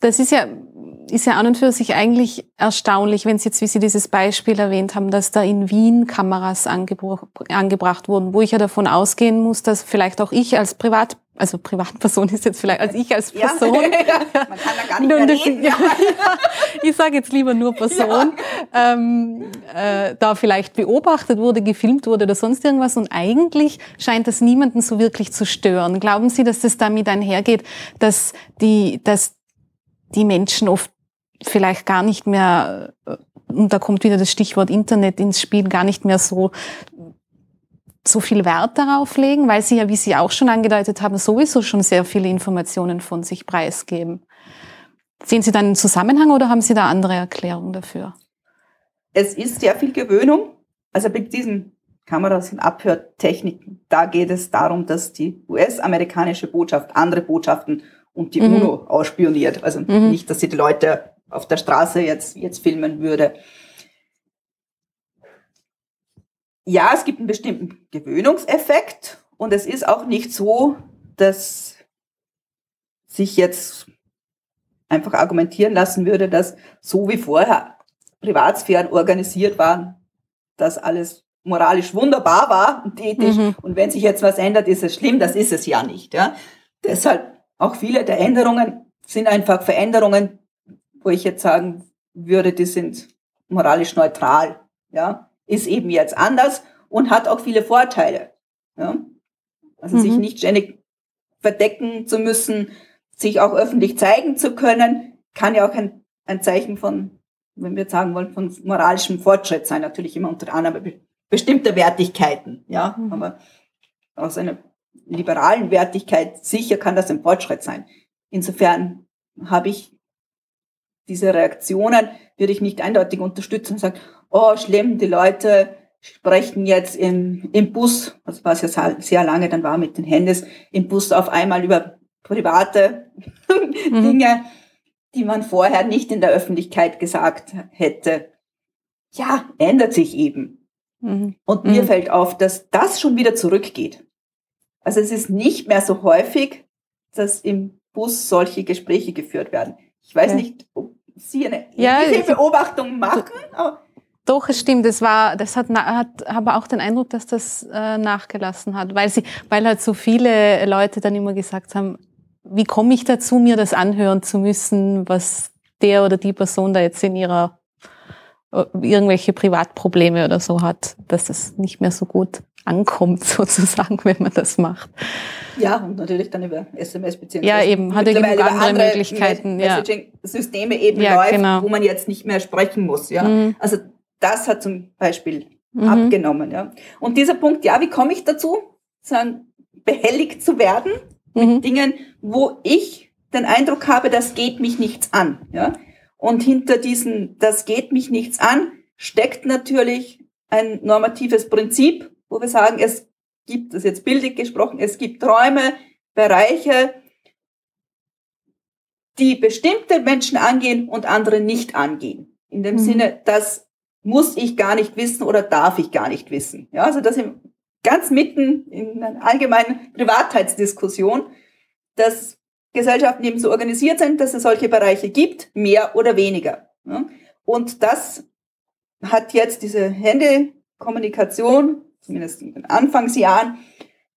[0.00, 0.46] Das ist ja,
[1.10, 4.58] ist ja an und für sich eigentlich erstaunlich, wenn Sie jetzt, wie Sie dieses Beispiel
[4.58, 9.62] erwähnt haben, dass da in Wien Kameras angebracht wurden, wo ich ja davon ausgehen muss,
[9.62, 13.74] dass vielleicht auch ich als Privat, also Privatperson ist jetzt vielleicht, als ich als Person.
[14.32, 15.62] Ja, man kann da gar nicht mehr reden.
[15.64, 15.74] Ja,
[16.82, 18.32] ich sage jetzt lieber nur Person,
[18.72, 24.40] ähm, äh, da vielleicht beobachtet wurde, gefilmt wurde oder sonst irgendwas und eigentlich scheint das
[24.40, 26.00] niemanden so wirklich zu stören.
[26.00, 27.64] Glauben Sie, dass das damit einhergeht,
[27.98, 29.39] dass die, dass
[30.14, 30.90] die Menschen oft
[31.42, 32.94] vielleicht gar nicht mehr,
[33.46, 36.50] und da kommt wieder das Stichwort Internet ins Spiel, gar nicht mehr so
[38.06, 41.62] so viel Wert darauf legen, weil Sie ja, wie Sie auch schon angedeutet haben, sowieso
[41.62, 44.24] schon sehr viele Informationen von sich preisgeben.
[45.22, 48.14] Sehen Sie dann einen Zusammenhang oder haben Sie da andere Erklärungen dafür?
[49.12, 50.56] Es ist sehr viel Gewöhnung.
[50.92, 57.20] Also mit diesen Kameras und Abhörtechniken, da geht es darum, dass die US-amerikanische Botschaft andere
[57.20, 58.56] Botschaften und die mhm.
[58.56, 59.62] UNO ausspioniert.
[59.64, 60.10] Also mhm.
[60.10, 63.34] nicht, dass sie die Leute auf der Straße jetzt, jetzt filmen würde.
[66.64, 70.76] Ja, es gibt einen bestimmten Gewöhnungseffekt und es ist auch nicht so,
[71.16, 71.76] dass
[73.06, 73.86] sich jetzt
[74.88, 77.76] einfach argumentieren lassen würde, dass so wie vorher
[78.20, 79.96] Privatsphären organisiert waren,
[80.56, 83.36] dass alles moralisch wunderbar war und ethisch.
[83.36, 83.56] Mhm.
[83.62, 85.18] Und wenn sich jetzt was ändert, ist es schlimm.
[85.18, 86.12] Das ist es ja nicht.
[86.14, 86.36] Ja.
[86.84, 90.38] Deshalb auch viele der Änderungen sind einfach Veränderungen,
[91.02, 93.08] wo ich jetzt sagen würde, die sind
[93.48, 94.60] moralisch neutral.
[94.90, 98.32] Ja, ist eben jetzt anders und hat auch viele Vorteile.
[98.76, 98.96] Ja?
[99.78, 100.00] Also mhm.
[100.00, 100.82] sich nicht ständig
[101.38, 102.72] verdecken zu müssen,
[103.14, 107.20] sich auch öffentlich zeigen zu können, kann ja auch ein, ein Zeichen von,
[107.56, 109.82] wenn wir sagen wollen, von moralischem Fortschritt sein.
[109.82, 112.64] Natürlich immer unter anderem bestimmter Wertigkeiten.
[112.68, 113.12] Ja, mhm.
[113.12, 113.38] aber
[114.16, 114.56] aus einer
[115.10, 117.86] liberalen Wertigkeit sicher kann das ein Fortschritt sein.
[118.30, 119.06] Insofern
[119.44, 119.92] habe ich
[121.08, 123.98] diese Reaktionen, würde ich nicht eindeutig unterstützen und sagen,
[124.30, 129.62] oh, schlimm, die Leute sprechen jetzt im, im Bus, also was ja sehr lange dann
[129.62, 133.10] war mit den Handys, im Bus auf einmal über private
[133.90, 134.02] mhm.
[134.02, 134.44] Dinge,
[135.14, 138.32] die man vorher nicht in der Öffentlichkeit gesagt hätte.
[139.12, 140.68] Ja, ändert sich eben.
[141.00, 141.36] Mhm.
[141.44, 141.86] Und mir mhm.
[141.86, 144.06] fällt auf, dass das schon wieder zurückgeht.
[144.82, 146.64] Also es ist nicht mehr so häufig,
[147.14, 149.74] dass im Bus solche Gespräche geführt werden.
[150.02, 150.36] Ich weiß ja.
[150.36, 153.24] nicht, ob Sie eine ja, Beobachtung machen.
[153.52, 153.82] Aber
[154.24, 154.86] doch, es stimmt.
[154.86, 159.08] Das war, das hat, hat aber auch den Eindruck, dass das äh, nachgelassen hat, weil
[159.08, 161.98] sie, weil halt so viele Leute dann immer gesagt haben,
[162.44, 165.50] wie komme ich dazu, mir das anhören zu müssen, was
[165.82, 167.58] der oder die Person da jetzt in ihrer
[168.52, 174.16] äh, irgendwelche Privatprobleme oder so hat, dass das nicht mehr so gut ankommt, sozusagen, wenn
[174.18, 174.90] man das macht.
[175.58, 179.56] Ja, und natürlich dann über SMS beziehungsweise ja, eben, hat genug andere, andere Möglichkeiten.
[179.56, 181.62] Messaging-Systeme eben ja, läuft, genau.
[181.62, 183.10] wo man jetzt nicht mehr sprechen muss.
[183.10, 183.56] Ja, mhm.
[183.58, 183.78] also
[184.20, 185.88] das hat zum Beispiel mhm.
[185.88, 186.50] abgenommen.
[186.50, 186.72] Ja.
[187.00, 188.58] Und dieser Punkt, ja, wie komme ich dazu,
[189.02, 189.52] sagen,
[189.84, 190.92] behelligt zu werden
[191.34, 191.54] mhm.
[191.54, 195.46] mit Dingen, wo ich den Eindruck habe, das geht mich nichts an.
[195.52, 195.74] Ja.
[196.16, 200.20] Und hinter diesen, das geht mich nichts an, steckt natürlich
[200.50, 203.06] ein normatives Prinzip, wo wir sagen, es
[203.44, 205.74] gibt, das ist jetzt bildlich gesprochen, es gibt Räume,
[206.14, 206.94] Bereiche,
[209.18, 212.38] die bestimmte Menschen angehen und andere nicht angehen.
[212.48, 212.78] In dem mhm.
[212.78, 213.70] Sinne, dass
[214.02, 216.68] muss ich gar nicht wissen oder darf ich gar nicht wissen.
[216.72, 217.40] Ja, also das im,
[217.82, 221.26] ganz mitten in einer allgemeinen Privatheitsdiskussion,
[221.96, 222.38] dass
[222.72, 226.70] Gesellschaften eben so organisiert sind, dass es solche Bereiche gibt, mehr oder weniger.
[227.44, 228.24] Und das
[229.02, 233.58] hat jetzt diese Händekommunikation, zumindest in den Anfangsjahren,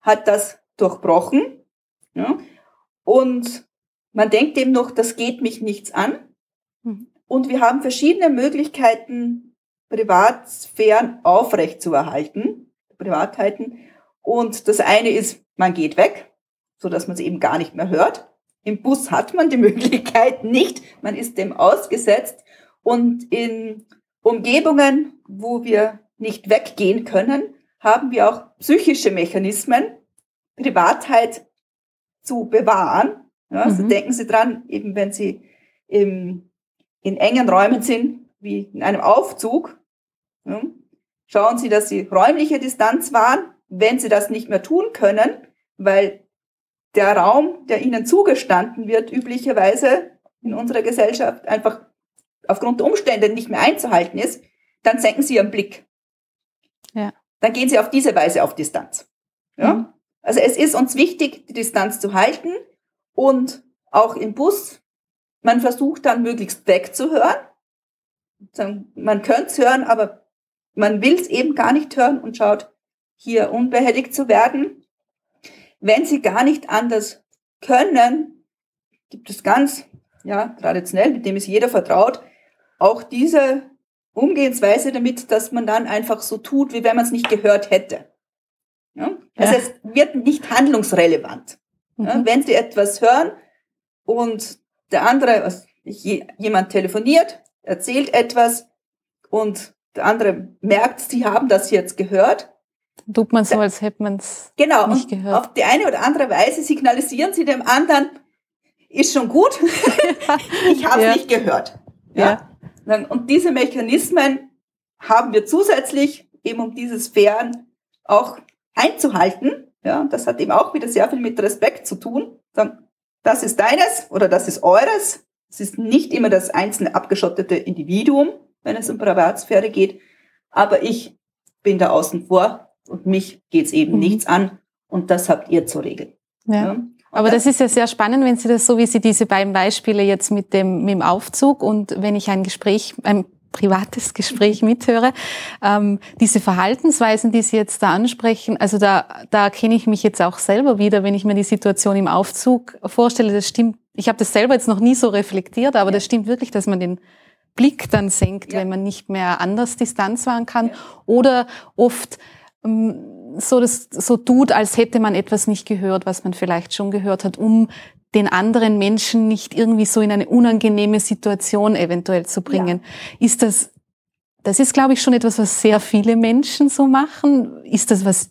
[0.02, 1.64] hat das durchbrochen.
[2.14, 2.38] Ja,
[3.04, 3.66] und
[4.12, 6.20] man denkt eben noch, das geht mich nichts an.
[6.84, 7.08] Mhm.
[7.28, 9.56] Und wir haben verschiedene Möglichkeiten,
[9.90, 13.80] Privatsphären aufrechtzuerhalten, Privatheiten.
[14.22, 16.32] Und das eine ist, man geht weg,
[16.78, 18.30] so dass man es eben gar nicht mehr hört.
[18.64, 22.44] Im Bus hat man die Möglichkeit nicht, man ist dem ausgesetzt.
[22.82, 23.86] Und in
[24.22, 29.98] Umgebungen, wo wir nicht weggehen können, haben wir auch psychische Mechanismen,
[30.56, 31.46] Privatheit
[32.22, 33.30] zu bewahren.
[33.50, 33.90] Ja, also mhm.
[33.90, 35.42] denken Sie dran, eben wenn Sie
[35.88, 36.50] im,
[37.02, 39.78] in engen Räumen sind, wie in einem Aufzug,
[41.34, 46.28] Schauen Sie, dass Sie räumliche Distanz wahren, wenn Sie das nicht mehr tun können, weil
[46.94, 51.82] der Raum, der Ihnen zugestanden wird, üblicherweise in unserer Gesellschaft einfach
[52.48, 54.44] aufgrund der Umstände nicht mehr einzuhalten ist,
[54.84, 55.88] dann senken Sie Ihren Blick.
[56.94, 57.14] Ja.
[57.44, 59.12] Dann gehen Sie auf diese Weise auf Distanz.
[59.58, 59.74] Ja?
[59.74, 59.94] Mhm.
[60.22, 62.54] Also es ist uns wichtig, die Distanz zu halten
[63.12, 64.82] und auch im Bus,
[65.42, 67.36] man versucht dann möglichst wegzuhören.
[68.96, 70.26] Man könnte es hören, aber
[70.74, 72.72] man will es eben gar nicht hören und schaut,
[73.16, 74.88] hier unbehelligt zu werden.
[75.82, 77.26] Wenn sie gar nicht anders
[77.60, 78.46] können,
[79.10, 79.84] gibt es ganz,
[80.24, 82.24] ja, traditionell, mit dem ist jeder vertraut,
[82.80, 83.70] auch diese
[84.14, 88.06] Umgehensweise damit, dass man dann einfach so tut, wie wenn man es nicht gehört hätte.
[88.94, 89.18] Ja?
[89.36, 89.60] Also ja.
[89.60, 91.60] es wird nicht handlungsrelevant.
[91.98, 92.06] Mhm.
[92.06, 92.22] Ja?
[92.26, 93.32] Wenn Sie etwas hören
[94.06, 94.60] und
[94.92, 98.68] der andere, also jemand telefoniert, erzählt etwas
[99.30, 102.50] und der andere merkt, sie haben das jetzt gehört,
[103.12, 105.36] Tut man so, als hätte man es genau, nicht gehört.
[105.36, 108.12] Auf die eine oder andere Weise signalisieren sie dem anderen,
[108.88, 109.60] ist schon gut,
[110.72, 111.80] ich habe es nicht gehört.
[112.14, 112.53] Ja.
[112.86, 114.52] Und diese Mechanismen
[115.00, 117.68] haben wir zusätzlich, eben um diese Sphären
[118.04, 118.38] auch
[118.76, 119.72] einzuhalten.
[119.84, 122.40] Ja, das hat eben auch wieder sehr viel mit Respekt zu tun.
[122.54, 122.80] Sagen,
[123.24, 125.26] das ist deines oder das ist eures.
[125.50, 128.30] Es ist nicht immer das einzelne abgeschottete Individuum,
[128.64, 130.02] wenn es um Privatsphäre geht.
[130.50, 131.18] Aber ich
[131.64, 134.00] bin da außen vor und mich geht's eben mhm.
[134.00, 136.14] nichts an und das habt ihr zu regeln.
[136.46, 136.74] Ja.
[136.74, 136.84] ja.
[137.14, 140.02] Aber das, ist ja sehr spannend, wenn Sie das so, wie Sie diese beiden Beispiele
[140.02, 145.14] jetzt mit dem, mit dem Aufzug und wenn ich ein Gespräch, ein privates Gespräch mithöre,
[145.62, 150.24] ähm, diese Verhaltensweisen, die Sie jetzt da ansprechen, also da, da kenne ich mich jetzt
[150.24, 153.78] auch selber wieder, wenn ich mir die Situation im Aufzug vorstelle, das stimmt.
[153.94, 155.98] Ich habe das selber jetzt noch nie so reflektiert, aber ja.
[155.98, 157.00] das stimmt wirklich, dass man den
[157.56, 158.60] Blick dann senkt, ja.
[158.60, 160.70] wenn man nicht mehr anders Distanz wahren kann.
[160.70, 160.74] Ja.
[161.06, 162.18] Oder oft
[162.66, 166.92] ähm, so, das, so tut, als hätte man etwas nicht gehört, was man vielleicht schon
[166.92, 167.70] gehört hat, um
[168.16, 172.82] den anderen Menschen nicht irgendwie so in eine unangenehme Situation eventuell zu bringen.
[173.20, 173.26] Ja.
[173.26, 173.72] Ist das,
[174.44, 177.64] das ist, glaube ich, schon etwas, was sehr viele Menschen so machen.
[177.64, 178.30] Ist das was,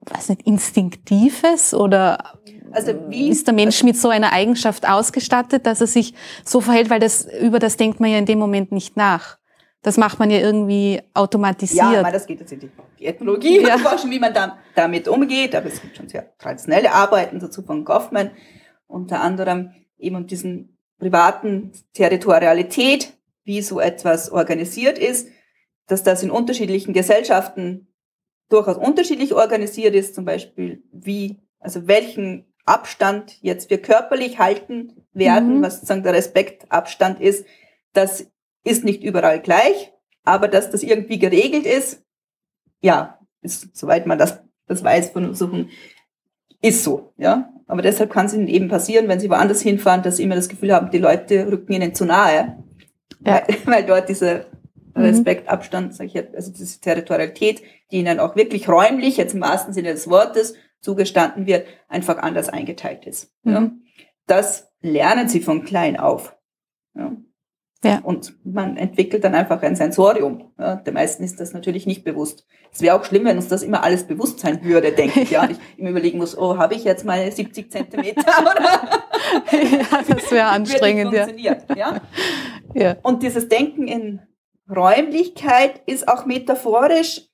[0.00, 2.38] was nicht, Instinktives oder
[2.72, 6.90] also wie, ist der Mensch mit so einer Eigenschaft ausgestattet, dass er sich so verhält,
[6.90, 9.38] weil das, über das denkt man ja in dem Moment nicht nach.
[9.84, 11.92] Das macht man ja irgendwie automatisiert.
[11.92, 12.60] Ja, aber das geht jetzt in
[12.98, 13.76] die Ethnologie ja.
[13.76, 15.54] forschen, wie man da, damit umgeht.
[15.54, 18.30] Aber es gibt schon sehr traditionelle Arbeiten dazu von Goffman,
[18.86, 23.12] unter anderem eben um diesen privaten Territorialität,
[23.44, 25.28] wie so etwas organisiert ist,
[25.86, 27.88] dass das in unterschiedlichen Gesellschaften
[28.48, 35.58] durchaus unterschiedlich organisiert ist, zum Beispiel wie, also welchen Abstand jetzt wir körperlich halten werden,
[35.58, 35.62] mhm.
[35.62, 37.44] was sozusagen der Respektabstand ist,
[37.92, 38.30] das
[38.64, 39.92] ist nicht überall gleich,
[40.24, 42.02] aber dass das irgendwie geregelt ist,
[42.80, 45.70] ja, ist, soweit man das, das weiß von Untersuchungen,
[46.62, 47.50] ist so, ja.
[47.66, 50.48] Aber deshalb kann es ihnen eben passieren, wenn sie woanders hinfahren, dass sie immer das
[50.48, 52.58] Gefühl haben, die Leute rücken ihnen zu nahe,
[53.24, 53.42] ja.
[53.46, 54.46] weil, weil dort dieser
[54.94, 55.02] mhm.
[55.02, 59.72] Respektabstand, sag ich jetzt, also diese Territorialität, die ihnen auch wirklich räumlich, jetzt im wahrsten
[59.72, 63.32] Sinne des Wortes, zugestanden wird, einfach anders eingeteilt ist.
[63.42, 63.52] Mhm.
[63.52, 63.70] Ja.
[64.26, 66.36] Das lernen sie von klein auf.
[66.94, 67.12] Ja.
[67.84, 68.00] Ja.
[68.02, 70.50] Und man entwickelt dann einfach ein Sensorium.
[70.58, 72.46] Ja, der meisten ist das natürlich nicht bewusst.
[72.72, 75.30] Es wäre auch schlimm, wenn uns das immer alles bewusst sein würde, denke ich.
[75.30, 78.24] Ja, ich immer überlegen muss, oh, habe ich jetzt mal 70 Zentimeter?
[79.52, 81.12] Ja, das wäre anstrengend.
[81.12, 81.56] Ja.
[81.76, 82.00] ja.
[82.74, 82.96] Ja.
[83.02, 84.20] Und dieses Denken in
[84.68, 87.28] Räumlichkeit ist auch metaphorisch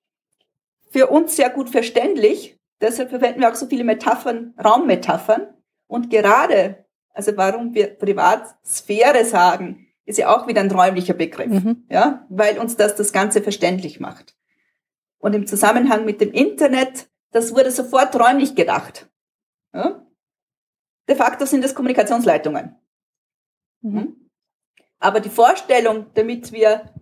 [0.91, 2.59] für uns sehr gut verständlich.
[2.81, 5.49] Deshalb verwenden wir auch so viele Metaphern, Raummetaphern.
[5.87, 6.85] Und gerade,
[7.15, 11.87] also warum wir Privatsphäre sagen, ist ja auch wieder ein räumlicher Begriff, mhm.
[11.89, 14.37] ja, weil uns das das Ganze verständlich macht.
[15.19, 19.09] Und im Zusammenhang mit dem Internet, das wurde sofort räumlich gedacht.
[19.73, 20.07] Ja?
[21.09, 22.77] De facto sind es Kommunikationsleitungen.
[23.83, 23.99] Mhm.
[23.99, 24.31] Hm?
[24.99, 26.93] Aber die Vorstellung, damit wir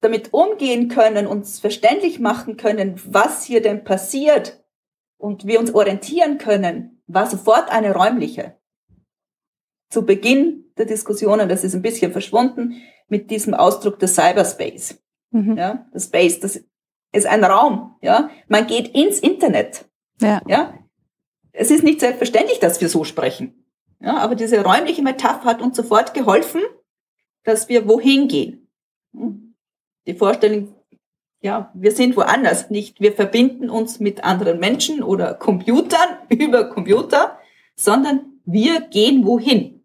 [0.00, 4.62] damit umgehen können, uns verständlich machen können, was hier denn passiert
[5.16, 8.58] und wir uns orientieren können, war sofort eine räumliche.
[9.90, 15.02] Zu Beginn der Diskussionen, das ist ein bisschen verschwunden, mit diesem Ausdruck des Cyberspace.
[15.30, 15.56] Mhm.
[15.56, 16.60] Ja, das Space, das
[17.12, 17.96] ist ein Raum.
[18.02, 19.86] Ja, man geht ins Internet.
[20.20, 20.40] Ja.
[20.46, 20.74] ja,
[21.52, 23.64] es ist nicht selbstverständlich, dass wir so sprechen.
[24.00, 26.60] Ja, aber diese räumliche Metapher hat uns sofort geholfen,
[27.44, 28.68] dass wir wohin gehen.
[30.06, 30.74] Die Vorstellung,
[31.40, 37.38] ja, wir sind woanders, nicht wir verbinden uns mit anderen Menschen oder Computern über Computer,
[37.74, 39.75] sondern wir gehen wohin.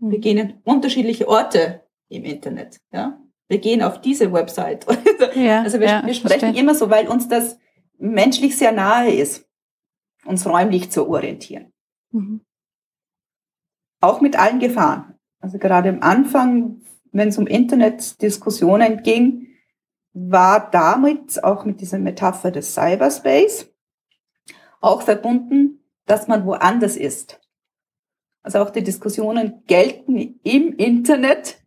[0.00, 2.80] Wir gehen in unterschiedliche Orte im Internet.
[2.92, 3.20] Ja?
[3.48, 4.86] Wir gehen auf diese Website.
[5.34, 6.60] Ja, also wir, ja, wir sprechen verstehe.
[6.60, 7.58] immer so, weil uns das
[7.98, 9.46] menschlich sehr nahe ist,
[10.24, 11.72] uns räumlich zu orientieren.
[12.10, 12.40] Mhm.
[14.00, 15.14] Auch mit allen Gefahren.
[15.40, 16.80] Also gerade am Anfang,
[17.12, 19.48] wenn es um Internetdiskussionen ging,
[20.12, 23.70] war damit, auch mit dieser Metapher des Cyberspace,
[24.80, 27.40] auch verbunden, dass man woanders ist.
[28.42, 31.58] Also auch die Diskussionen gelten im Internet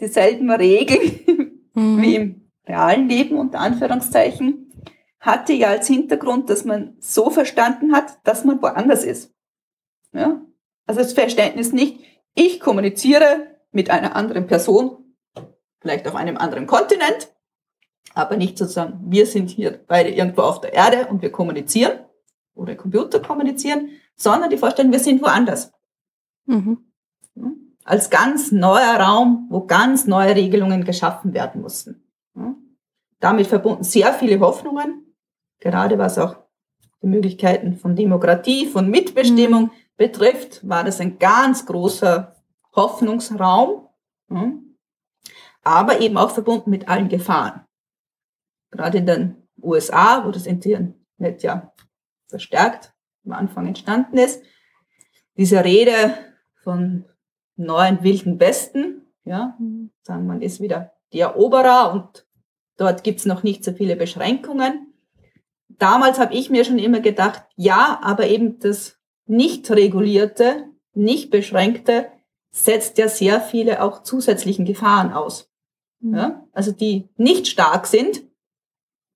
[0.00, 2.02] dieselben Regeln mhm.
[2.02, 4.72] wie im realen Leben unter Anführungszeichen,
[5.20, 9.34] hatte ja als Hintergrund, dass man so verstanden hat, dass man woanders ist.
[10.12, 10.40] Ja?
[10.86, 12.00] Also das Verständnis nicht,
[12.34, 15.14] ich kommuniziere mit einer anderen Person,
[15.80, 17.32] vielleicht auf einem anderen Kontinent,
[18.14, 21.98] aber nicht sozusagen, wir sind hier beide irgendwo auf der Erde und wir kommunizieren
[22.54, 25.72] oder Computer kommunizieren, sondern die Vorstellung, wir sind woanders.
[26.46, 26.78] Mhm.
[27.84, 32.02] Als ganz neuer Raum, wo ganz neue Regelungen geschaffen werden mussten.
[33.20, 35.14] Damit verbunden sehr viele Hoffnungen,
[35.60, 36.36] gerade was auch
[37.02, 39.70] die Möglichkeiten von Demokratie, von Mitbestimmung mhm.
[39.96, 42.36] betrifft, war das ein ganz großer
[42.74, 43.88] Hoffnungsraum,
[45.62, 47.64] aber eben auch verbunden mit allen Gefahren.
[48.70, 51.72] Gerade in den USA, wo das Internet ja
[52.28, 52.92] verstärkt
[53.24, 54.42] am Anfang entstanden ist,
[55.36, 56.14] diese Rede
[56.66, 57.04] von
[57.54, 59.56] neuen wilden Westen, ja,
[60.02, 62.26] sagen man ist wieder die Eroberer und
[62.76, 64.92] dort gibt's noch nicht so viele Beschränkungen.
[65.68, 72.08] Damals habe ich mir schon immer gedacht, ja, aber eben das nicht regulierte, nicht beschränkte
[72.50, 75.48] setzt ja sehr viele auch zusätzlichen Gefahren aus.
[76.00, 76.14] Mhm.
[76.16, 76.48] Ja?
[76.50, 78.24] Also die nicht stark sind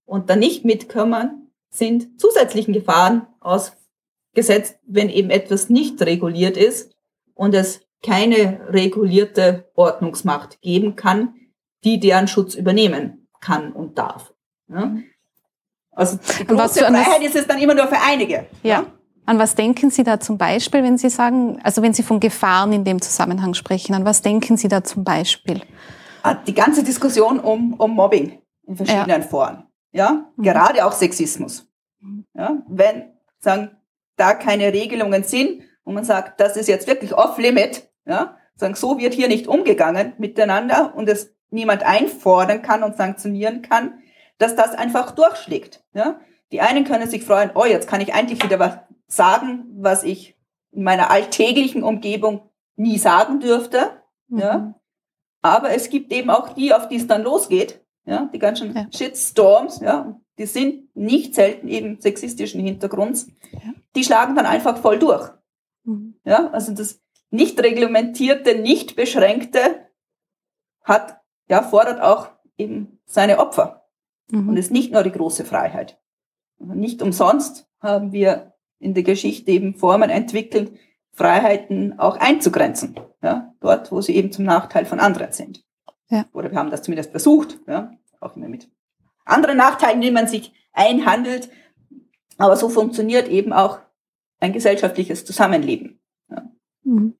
[0.04, 6.94] und dann nicht mitkommen, sind zusätzlichen Gefahren ausgesetzt, wenn eben etwas nicht reguliert ist
[7.40, 11.36] und es keine regulierte Ordnungsmacht geben kann,
[11.84, 14.34] die deren Schutz übernehmen kann und darf.
[14.68, 14.94] Ja?
[15.92, 18.46] Also die große Freiheit ist es dann immer nur für einige.
[18.62, 18.82] Ja.
[18.82, 18.86] ja.
[19.24, 22.74] An was denken Sie da zum Beispiel, wenn Sie sagen, also wenn Sie von Gefahren
[22.74, 25.62] in dem Zusammenhang sprechen, an was denken Sie da zum Beispiel?
[26.22, 29.26] Ah, die ganze Diskussion um, um Mobbing in verschiedenen ja.
[29.26, 29.64] Formen.
[29.92, 30.42] Ja, mhm.
[30.42, 31.66] gerade auch Sexismus.
[32.34, 33.70] Ja, wenn, sagen,
[34.16, 38.74] da keine Regelungen sind und man sagt, das ist jetzt wirklich off limit, ja, sagen,
[38.74, 44.02] so wird hier nicht umgegangen miteinander und es niemand einfordern kann und sanktionieren kann,
[44.38, 45.82] dass das einfach durchschlägt.
[45.94, 46.20] Ja.
[46.52, 50.36] Die einen können sich freuen, oh, jetzt kann ich eigentlich wieder was sagen, was ich
[50.72, 54.02] in meiner alltäglichen Umgebung nie sagen dürfte.
[54.28, 54.38] Mhm.
[54.38, 54.74] Ja.
[55.42, 57.80] Aber es gibt eben auch die, auf die es dann losgeht.
[58.06, 58.86] Ja, die ganzen ja.
[58.92, 63.28] Shitstorms, ja, die sind nicht selten eben sexistischen Hintergrunds.
[63.52, 63.74] Ja.
[63.94, 65.30] Die schlagen dann einfach voll durch.
[66.24, 67.00] Ja, also das
[67.30, 69.86] nicht reglementierte, nicht beschränkte
[70.82, 73.88] hat, ja, fordert auch eben seine Opfer.
[74.30, 74.48] Mhm.
[74.48, 75.98] Und ist nicht nur die große Freiheit.
[76.58, 80.72] Nicht umsonst haben wir in der Geschichte eben Formen entwickelt,
[81.12, 82.98] Freiheiten auch einzugrenzen.
[83.22, 85.64] Ja, dort, wo sie eben zum Nachteil von anderen sind.
[86.08, 86.26] Ja.
[86.32, 88.70] Oder wir haben das zumindest versucht, ja, auch immer mit
[89.24, 91.50] anderen Nachteilen, die man sich einhandelt.
[92.38, 93.78] Aber so funktioniert eben auch
[94.40, 95.99] ein gesellschaftliches Zusammenleben.
[96.84, 97.14] Mhm.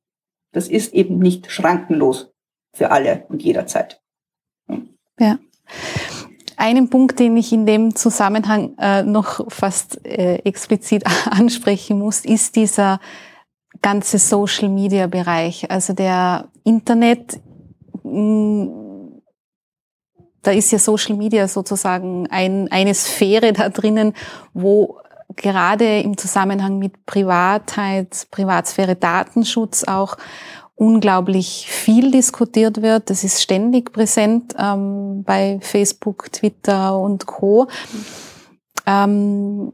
[0.52, 2.32] Das ist eben nicht schrankenlos
[2.72, 4.00] für alle und jederzeit.
[4.68, 4.78] Ja.
[5.18, 5.38] ja.
[6.56, 12.56] Einen Punkt, den ich in dem Zusammenhang äh, noch fast äh, explizit ansprechen muss, ist
[12.56, 13.00] dieser
[13.80, 15.70] ganze Social-Media-Bereich.
[15.70, 17.40] Also der Internet,
[18.02, 18.80] mh, mm,
[20.42, 24.14] da ist ja Social Media sozusagen ein, eine Sphäre da drinnen,
[24.54, 24.98] wo
[25.40, 30.16] gerade im Zusammenhang mit Privatheit, Privatsphäre, Datenschutz auch
[30.74, 33.10] unglaublich viel diskutiert wird.
[33.10, 37.68] Das ist ständig präsent ähm, bei Facebook, Twitter und Co.
[38.86, 39.72] Ähm,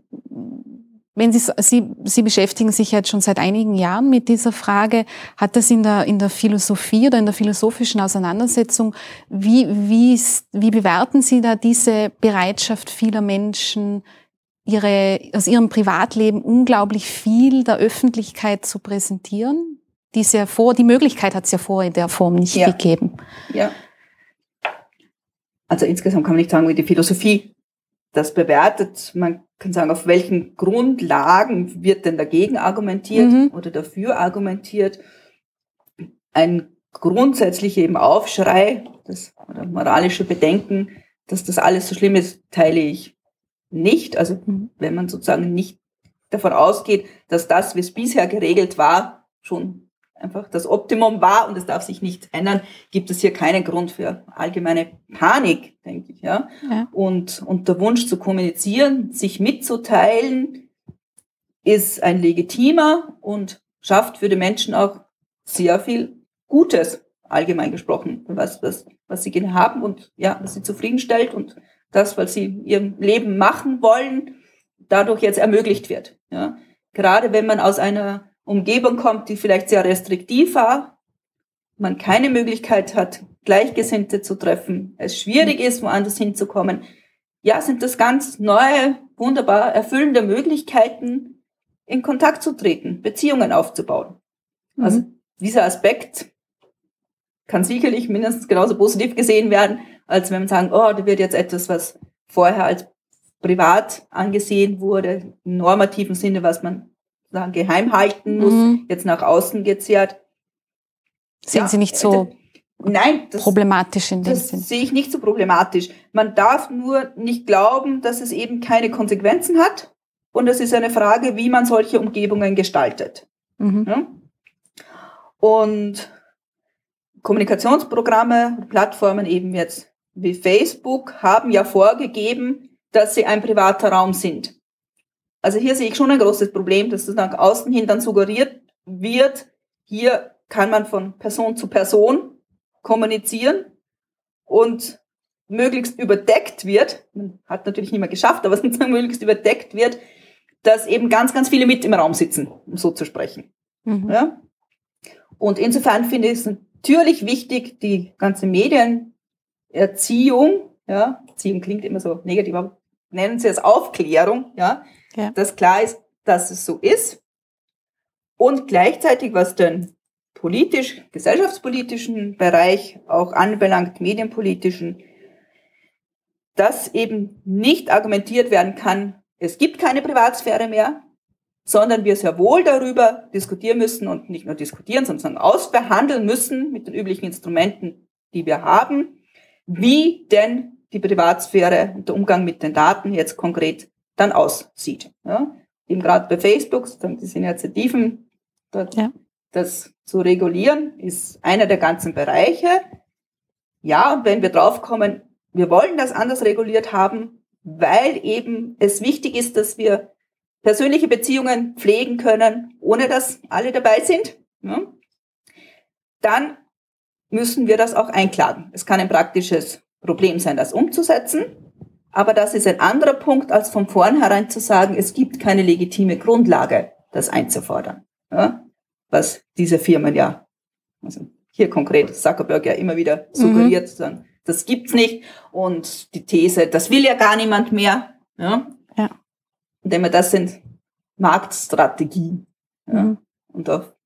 [1.14, 5.06] wenn Sie, Sie, Sie beschäftigen sich jetzt schon seit einigen Jahren mit dieser Frage,
[5.36, 8.94] hat das in der, in der Philosophie oder in der philosophischen Auseinandersetzung,
[9.30, 10.20] wie, wie,
[10.52, 14.02] wie bewerten Sie da diese Bereitschaft vieler Menschen,
[14.66, 19.76] ihre, aus ihrem Privatleben unglaublich viel der Öffentlichkeit zu präsentieren?
[20.16, 22.70] die es ja vor, die Möglichkeit hat es ja vor in der Form nicht ja.
[22.70, 23.18] gegeben.
[23.52, 23.70] Ja.
[25.68, 27.54] Also insgesamt kann man nicht sagen, wie die Philosophie
[28.12, 29.12] das bewertet.
[29.14, 33.50] Man kann sagen, auf welchen Grundlagen wird denn dagegen argumentiert mhm.
[33.52, 35.00] oder dafür argumentiert.
[36.32, 40.88] Ein grundsätzlicher eben Aufschrei das, oder moralische Bedenken,
[41.26, 43.15] dass das alles so schlimm ist, teile ich
[43.70, 44.16] nicht.
[44.16, 44.40] Also
[44.78, 45.78] wenn man sozusagen nicht
[46.30, 51.56] davon ausgeht, dass das, wie es bisher geregelt war, schon einfach das Optimum war und
[51.56, 56.22] es darf sich nicht ändern, gibt es hier keinen Grund für allgemeine Panik, denke ich.
[56.22, 56.48] Ja?
[56.70, 56.88] ja.
[56.92, 60.68] Und, und der Wunsch zu kommunizieren, sich mitzuteilen,
[61.64, 65.00] ist ein legitimer und schafft für die Menschen auch
[65.44, 70.62] sehr viel Gutes, allgemein gesprochen, was, was, was sie gerne haben und ja, was sie
[70.62, 71.56] zufriedenstellt und
[71.92, 74.36] das, was sie ihrem Leben machen wollen,
[74.88, 76.18] dadurch jetzt ermöglicht wird.
[76.30, 76.56] Ja?
[76.92, 80.98] Gerade wenn man aus einer Umgebung kommt, die vielleicht sehr restriktiv war,
[81.76, 86.84] man keine Möglichkeit hat, Gleichgesinnte zu treffen, es schwierig ist, woanders hinzukommen,
[87.42, 91.44] ja, sind das ganz neue, wunderbar erfüllende Möglichkeiten,
[91.86, 94.16] in Kontakt zu treten, Beziehungen aufzubauen.
[94.74, 94.84] Mhm.
[94.84, 95.04] Also
[95.38, 96.32] dieser Aspekt
[97.46, 101.34] kann sicherlich mindestens genauso positiv gesehen werden, als wenn man sagen, oh, da wird jetzt
[101.34, 101.98] etwas, was
[102.28, 102.86] vorher als
[103.40, 106.90] privat angesehen wurde, im normativen Sinne, was man
[107.30, 108.86] sagen, geheim halten muss, mhm.
[108.88, 110.20] jetzt nach außen gezehrt.
[111.44, 112.30] Sehen ja, Sie nicht so
[112.78, 114.60] Nein, das, problematisch in dem das Sinn.
[114.60, 115.88] sehe ich nicht so problematisch.
[116.12, 119.94] Man darf nur nicht glauben, dass es eben keine Konsequenzen hat.
[120.32, 123.26] Und es ist eine Frage, wie man solche Umgebungen gestaltet.
[123.56, 123.86] Mhm.
[123.88, 124.06] Ja?
[125.38, 126.10] Und
[127.22, 134.58] Kommunikationsprogramme, Plattformen eben jetzt wie Facebook haben ja vorgegeben, dass sie ein privater Raum sind.
[135.42, 138.60] Also hier sehe ich schon ein großes Problem, dass das nach außen hin dann suggeriert
[138.86, 139.46] wird,
[139.84, 142.38] hier kann man von Person zu Person
[142.82, 143.66] kommunizieren
[144.44, 145.00] und
[145.48, 149.98] möglichst überdeckt wird, man hat natürlich nicht mehr geschafft, aber sozusagen möglichst überdeckt wird,
[150.62, 153.52] dass eben ganz, ganz viele mit im Raum sitzen, um so zu sprechen.
[153.84, 154.10] Mhm.
[154.10, 154.40] Ja?
[155.38, 158.46] Und insofern finde ich es natürlich wichtig, die ganze
[159.68, 162.78] Medienerziehung, ja, Erziehung klingt immer so negativ, aber
[163.10, 164.84] nennen Sie es Aufklärung, ja,
[165.16, 165.30] ja.
[165.30, 167.22] dass klar ist, dass es so ist.
[168.36, 169.96] Und gleichzeitig, was den
[170.34, 175.02] politisch, gesellschaftspolitischen Bereich auch anbelangt, medienpolitischen,
[176.54, 181.02] dass eben nicht argumentiert werden kann, es gibt keine Privatsphäre mehr,
[181.64, 186.86] sondern wir sehr wohl darüber diskutieren müssen und nicht nur diskutieren, sondern ausbehandeln müssen mit
[186.86, 189.15] den üblichen Instrumenten, die wir haben,
[189.66, 195.12] wie denn die Privatsphäre und der Umgang mit den Daten jetzt konkret dann aussieht.
[195.24, 195.54] Ja?
[195.88, 196.88] Eben gerade bei Facebook,
[197.20, 198.30] diese Initiativen,
[198.70, 199.12] dort ja
[199.56, 202.68] das zu regulieren, ist einer der ganzen Bereiche.
[203.80, 209.34] Ja, und wenn wir draufkommen, wir wollen das anders reguliert haben, weil eben es wichtig
[209.34, 210.12] ist, dass wir
[210.62, 214.92] persönliche Beziehungen pflegen können, ohne dass alle dabei sind, ja,
[216.20, 216.58] dann
[217.30, 218.70] müssen wir das auch einklagen.
[218.72, 221.44] Es kann ein praktisches Problem sein, das umzusetzen,
[222.12, 226.16] aber das ist ein anderer Punkt, als von vornherein zu sagen, es gibt keine legitime
[226.16, 228.04] Grundlage, das einzufordern.
[228.30, 228.66] Ja
[229.10, 230.46] was diese Firmen ja,
[231.02, 234.24] also hier konkret Zuckerberg ja immer wieder suggeriert, mhm.
[234.44, 238.14] das gibt's nicht und die These, das will ja gar niemand mehr.
[238.38, 238.66] Ja.
[238.96, 239.10] ja.
[239.82, 240.60] Indem wir das sind
[241.16, 242.46] Marktstrategien.
[242.86, 243.02] Ja.
[243.02, 243.18] Mhm.
[243.52, 243.96] Und auf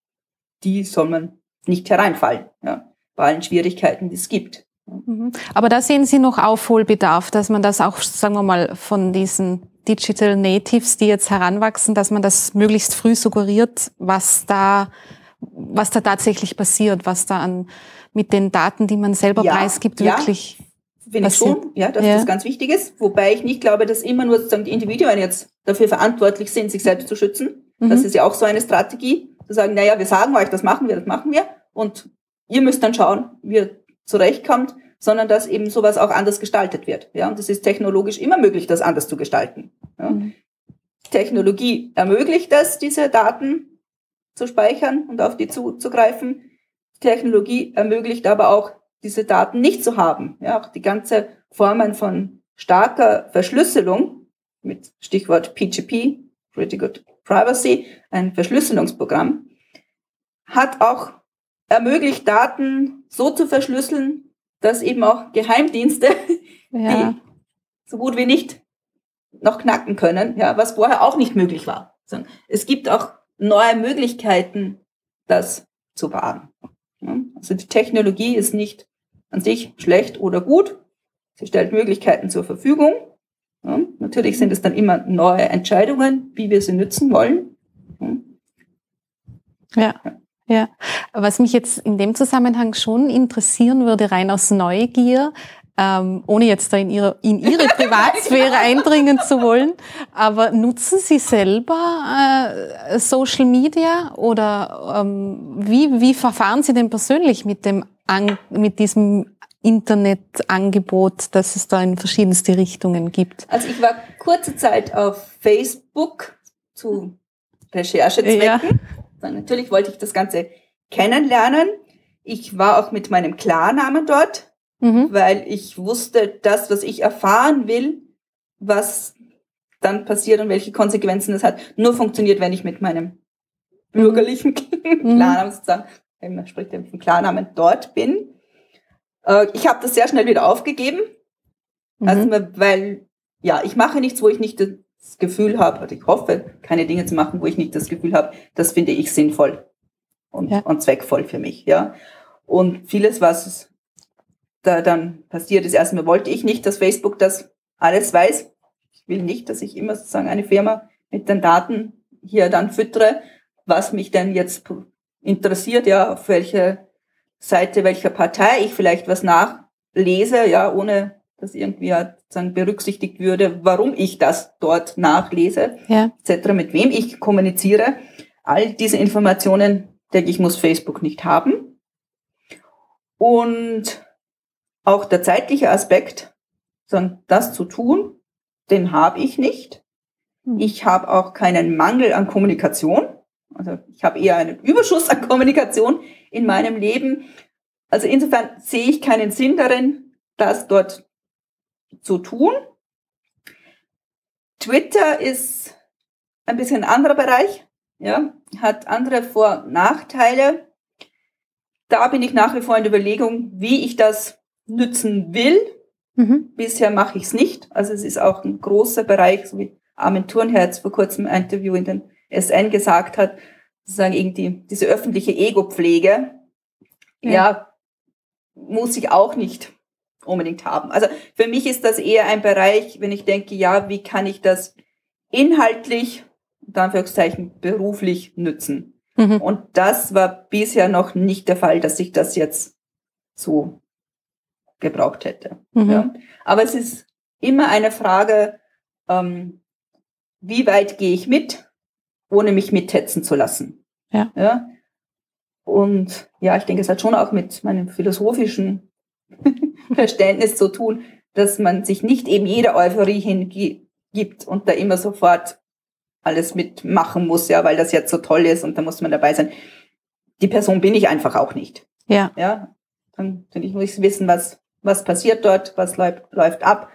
[0.62, 2.89] die soll man nicht hereinfallen, ja,
[3.20, 4.64] allen Schwierigkeiten, die es gibt.
[4.86, 5.32] Mhm.
[5.54, 9.62] Aber da sehen Sie noch Aufholbedarf, dass man das auch, sagen wir mal, von diesen
[9.88, 14.90] Digital Natives, die jetzt heranwachsen, dass man das möglichst früh suggeriert, was da,
[15.40, 17.68] was da tatsächlich passiert, was da an,
[18.12, 20.18] mit den Daten, die man selber ja, preisgibt, ja.
[20.18, 20.58] wirklich
[21.10, 22.14] Finde ich schon, ja, dass ja.
[22.14, 23.00] das ganz wichtig ist.
[23.00, 26.84] Wobei ich nicht glaube, dass immer nur sozusagen die Individuen jetzt dafür verantwortlich sind, sich
[26.84, 27.72] selbst zu schützen.
[27.78, 27.90] Mhm.
[27.90, 30.88] Das ist ja auch so eine Strategie, zu sagen, naja, wir sagen euch, das machen
[30.88, 31.46] wir, das machen wir.
[31.72, 32.08] Und
[32.50, 37.10] ihr müsst dann schauen, wie ihr zurechtkommt sondern dass eben sowas auch anders gestaltet wird.
[37.14, 39.72] Ja, und es ist technologisch immer möglich, das anders zu gestalten.
[39.98, 40.10] Ja.
[40.10, 40.34] Mhm.
[41.10, 43.80] Technologie ermöglicht es, diese Daten
[44.36, 46.50] zu speichern und auf die zuzugreifen.
[47.00, 48.72] Technologie ermöglicht aber auch,
[49.02, 50.36] diese Daten nicht zu haben.
[50.40, 54.26] Ja, auch die ganze Formen von starker Verschlüsselung
[54.60, 56.18] mit Stichwort PGP,
[56.52, 59.48] Pretty Good Privacy, ein Verschlüsselungsprogramm,
[60.44, 61.12] hat auch
[61.70, 66.08] ermöglicht, Daten so zu verschlüsseln, dass eben auch Geheimdienste,
[66.70, 67.12] ja.
[67.12, 67.20] die
[67.86, 68.60] so gut wie nicht
[69.32, 71.98] noch knacken können, ja, was vorher auch nicht möglich war.
[72.48, 74.80] Es gibt auch neue Möglichkeiten,
[75.28, 76.48] das zu wahren.
[77.36, 78.88] Also die Technologie ist nicht
[79.30, 80.78] an sich schlecht oder gut.
[81.34, 82.92] Sie stellt Möglichkeiten zur Verfügung.
[83.98, 87.56] Natürlich sind es dann immer neue Entscheidungen, wie wir sie nützen wollen.
[89.76, 89.94] Ja.
[90.04, 90.19] ja.
[90.50, 90.68] Ja,
[91.12, 95.32] was mich jetzt in dem Zusammenhang schon interessieren würde, rein aus Neugier,
[95.78, 99.74] ähm, ohne jetzt da in Ihre, in Ihre Privatsphäre eindringen zu wollen,
[100.12, 107.44] aber nutzen Sie selber äh, Social Media oder ähm, wie, wie verfahren Sie denn persönlich
[107.44, 113.46] mit, dem An mit diesem Internetangebot, das es da in verschiedenste Richtungen gibt?
[113.48, 116.34] Also ich war kurze Zeit auf Facebook
[116.74, 117.16] zu
[117.72, 118.42] Recherchezwecken.
[118.42, 118.60] Ja.
[119.22, 120.50] Natürlich wollte ich das Ganze
[120.90, 121.68] kennenlernen.
[122.22, 125.08] Ich war auch mit meinem Klarnamen dort, mhm.
[125.10, 128.02] weil ich wusste, das, was ich erfahren will,
[128.58, 129.14] was
[129.80, 133.18] dann passiert und welche Konsequenzen es hat, nur funktioniert, wenn ich mit meinem
[133.92, 134.50] bürgerlichen
[134.84, 135.16] mhm.
[135.16, 135.84] Klarnamen sozusagen,
[136.20, 138.34] man spricht ja vom Klarnamen, dort bin.
[139.24, 141.00] Äh, ich habe das sehr schnell wieder aufgegeben.
[141.98, 142.08] Mhm.
[142.08, 143.08] Also, weil,
[143.42, 144.60] ja, ich mache nichts, wo ich nicht
[145.00, 148.12] das Gefühl habe, oder ich hoffe, keine Dinge zu machen, wo ich nicht das Gefühl
[148.12, 149.66] habe, das finde ich sinnvoll
[150.30, 150.60] und, ja.
[150.60, 151.94] und zweckvoll für mich, ja.
[152.46, 153.70] Und vieles, was
[154.62, 158.50] da dann passiert ist, erstmal wollte ich nicht, dass Facebook das alles weiß.
[158.92, 163.22] Ich will nicht, dass ich immer sozusagen eine Firma mit den Daten hier dann füttere,
[163.64, 164.64] was mich denn jetzt
[165.22, 166.88] interessiert, ja, auf welche
[167.38, 173.64] Seite welcher Partei ich vielleicht was nachlese, ja, ohne dass irgendwie halt sagen, berücksichtigt würde,
[173.64, 176.12] warum ich das dort nachlese, ja.
[176.24, 177.96] etc., mit wem ich kommuniziere.
[178.42, 181.80] All diese Informationen, denke ich, muss Facebook nicht haben.
[183.18, 184.04] Und
[184.84, 186.34] auch der zeitliche Aspekt,
[186.86, 188.20] sagen, das zu tun,
[188.70, 189.84] den habe ich nicht.
[190.44, 190.58] Hm.
[190.58, 193.08] Ich habe auch keinen Mangel an Kommunikation.
[193.54, 197.26] Also ich habe eher einen Überschuss an Kommunikation in meinem Leben.
[197.88, 201.09] Also insofern sehe ich keinen Sinn darin, das dort
[202.02, 202.52] zu tun.
[204.58, 205.74] Twitter ist
[206.46, 207.66] ein bisschen ein anderer Bereich,
[207.98, 210.68] ja, hat andere Vor- und Nachteile.
[211.88, 215.58] Da bin ich nach wie vor in der Überlegung, wie ich das nützen will.
[216.14, 216.54] Mhm.
[216.54, 217.68] Bisher mache ich es nicht.
[217.70, 221.74] Also es ist auch ein großer Bereich, so wie Armin Thurnherz vor kurzem ein Interview
[221.74, 223.38] in den SN gesagt hat,
[223.84, 226.34] sozusagen irgendwie diese öffentliche Ego-Pflege,
[227.22, 227.30] ja.
[227.30, 227.72] ja,
[228.54, 229.72] muss ich auch nicht
[230.24, 230.90] unbedingt haben.
[230.90, 234.40] Also für mich ist das eher ein Bereich, wenn ich denke, ja, wie kann ich
[234.40, 234.74] das
[235.30, 236.24] inhaltlich,
[236.66, 239.00] unter Anführungszeichen, beruflich nützen?
[239.16, 239.40] Mhm.
[239.40, 242.76] Und das war bisher noch nicht der Fall, dass ich das jetzt
[243.34, 243.80] so
[244.78, 245.58] gebraucht hätte.
[245.72, 245.90] Mhm.
[245.90, 246.14] Ja.
[246.44, 247.06] Aber es ist
[247.40, 248.60] immer eine Frage,
[249.08, 249.62] ähm,
[250.40, 251.70] wie weit gehe ich mit,
[252.30, 253.84] ohne mich mithetzen zu lassen.
[254.10, 254.32] Ja.
[254.34, 254.66] ja.
[255.64, 258.90] Und ja, ich denke, es hat schon auch mit meinem philosophischen
[259.94, 265.60] Verständnis zu tun, dass man sich nicht eben jeder Euphorie hingibt und da immer sofort
[266.22, 269.32] alles mitmachen muss, ja, weil das jetzt so toll ist und da muss man dabei
[269.34, 269.52] sein.
[270.40, 271.86] Die Person bin ich einfach auch nicht.
[272.06, 272.32] Ja.
[272.36, 272.74] Ja.
[273.16, 276.90] Dann, dann ich muss wissen, was, was passiert dort, was läuft, läuft ab.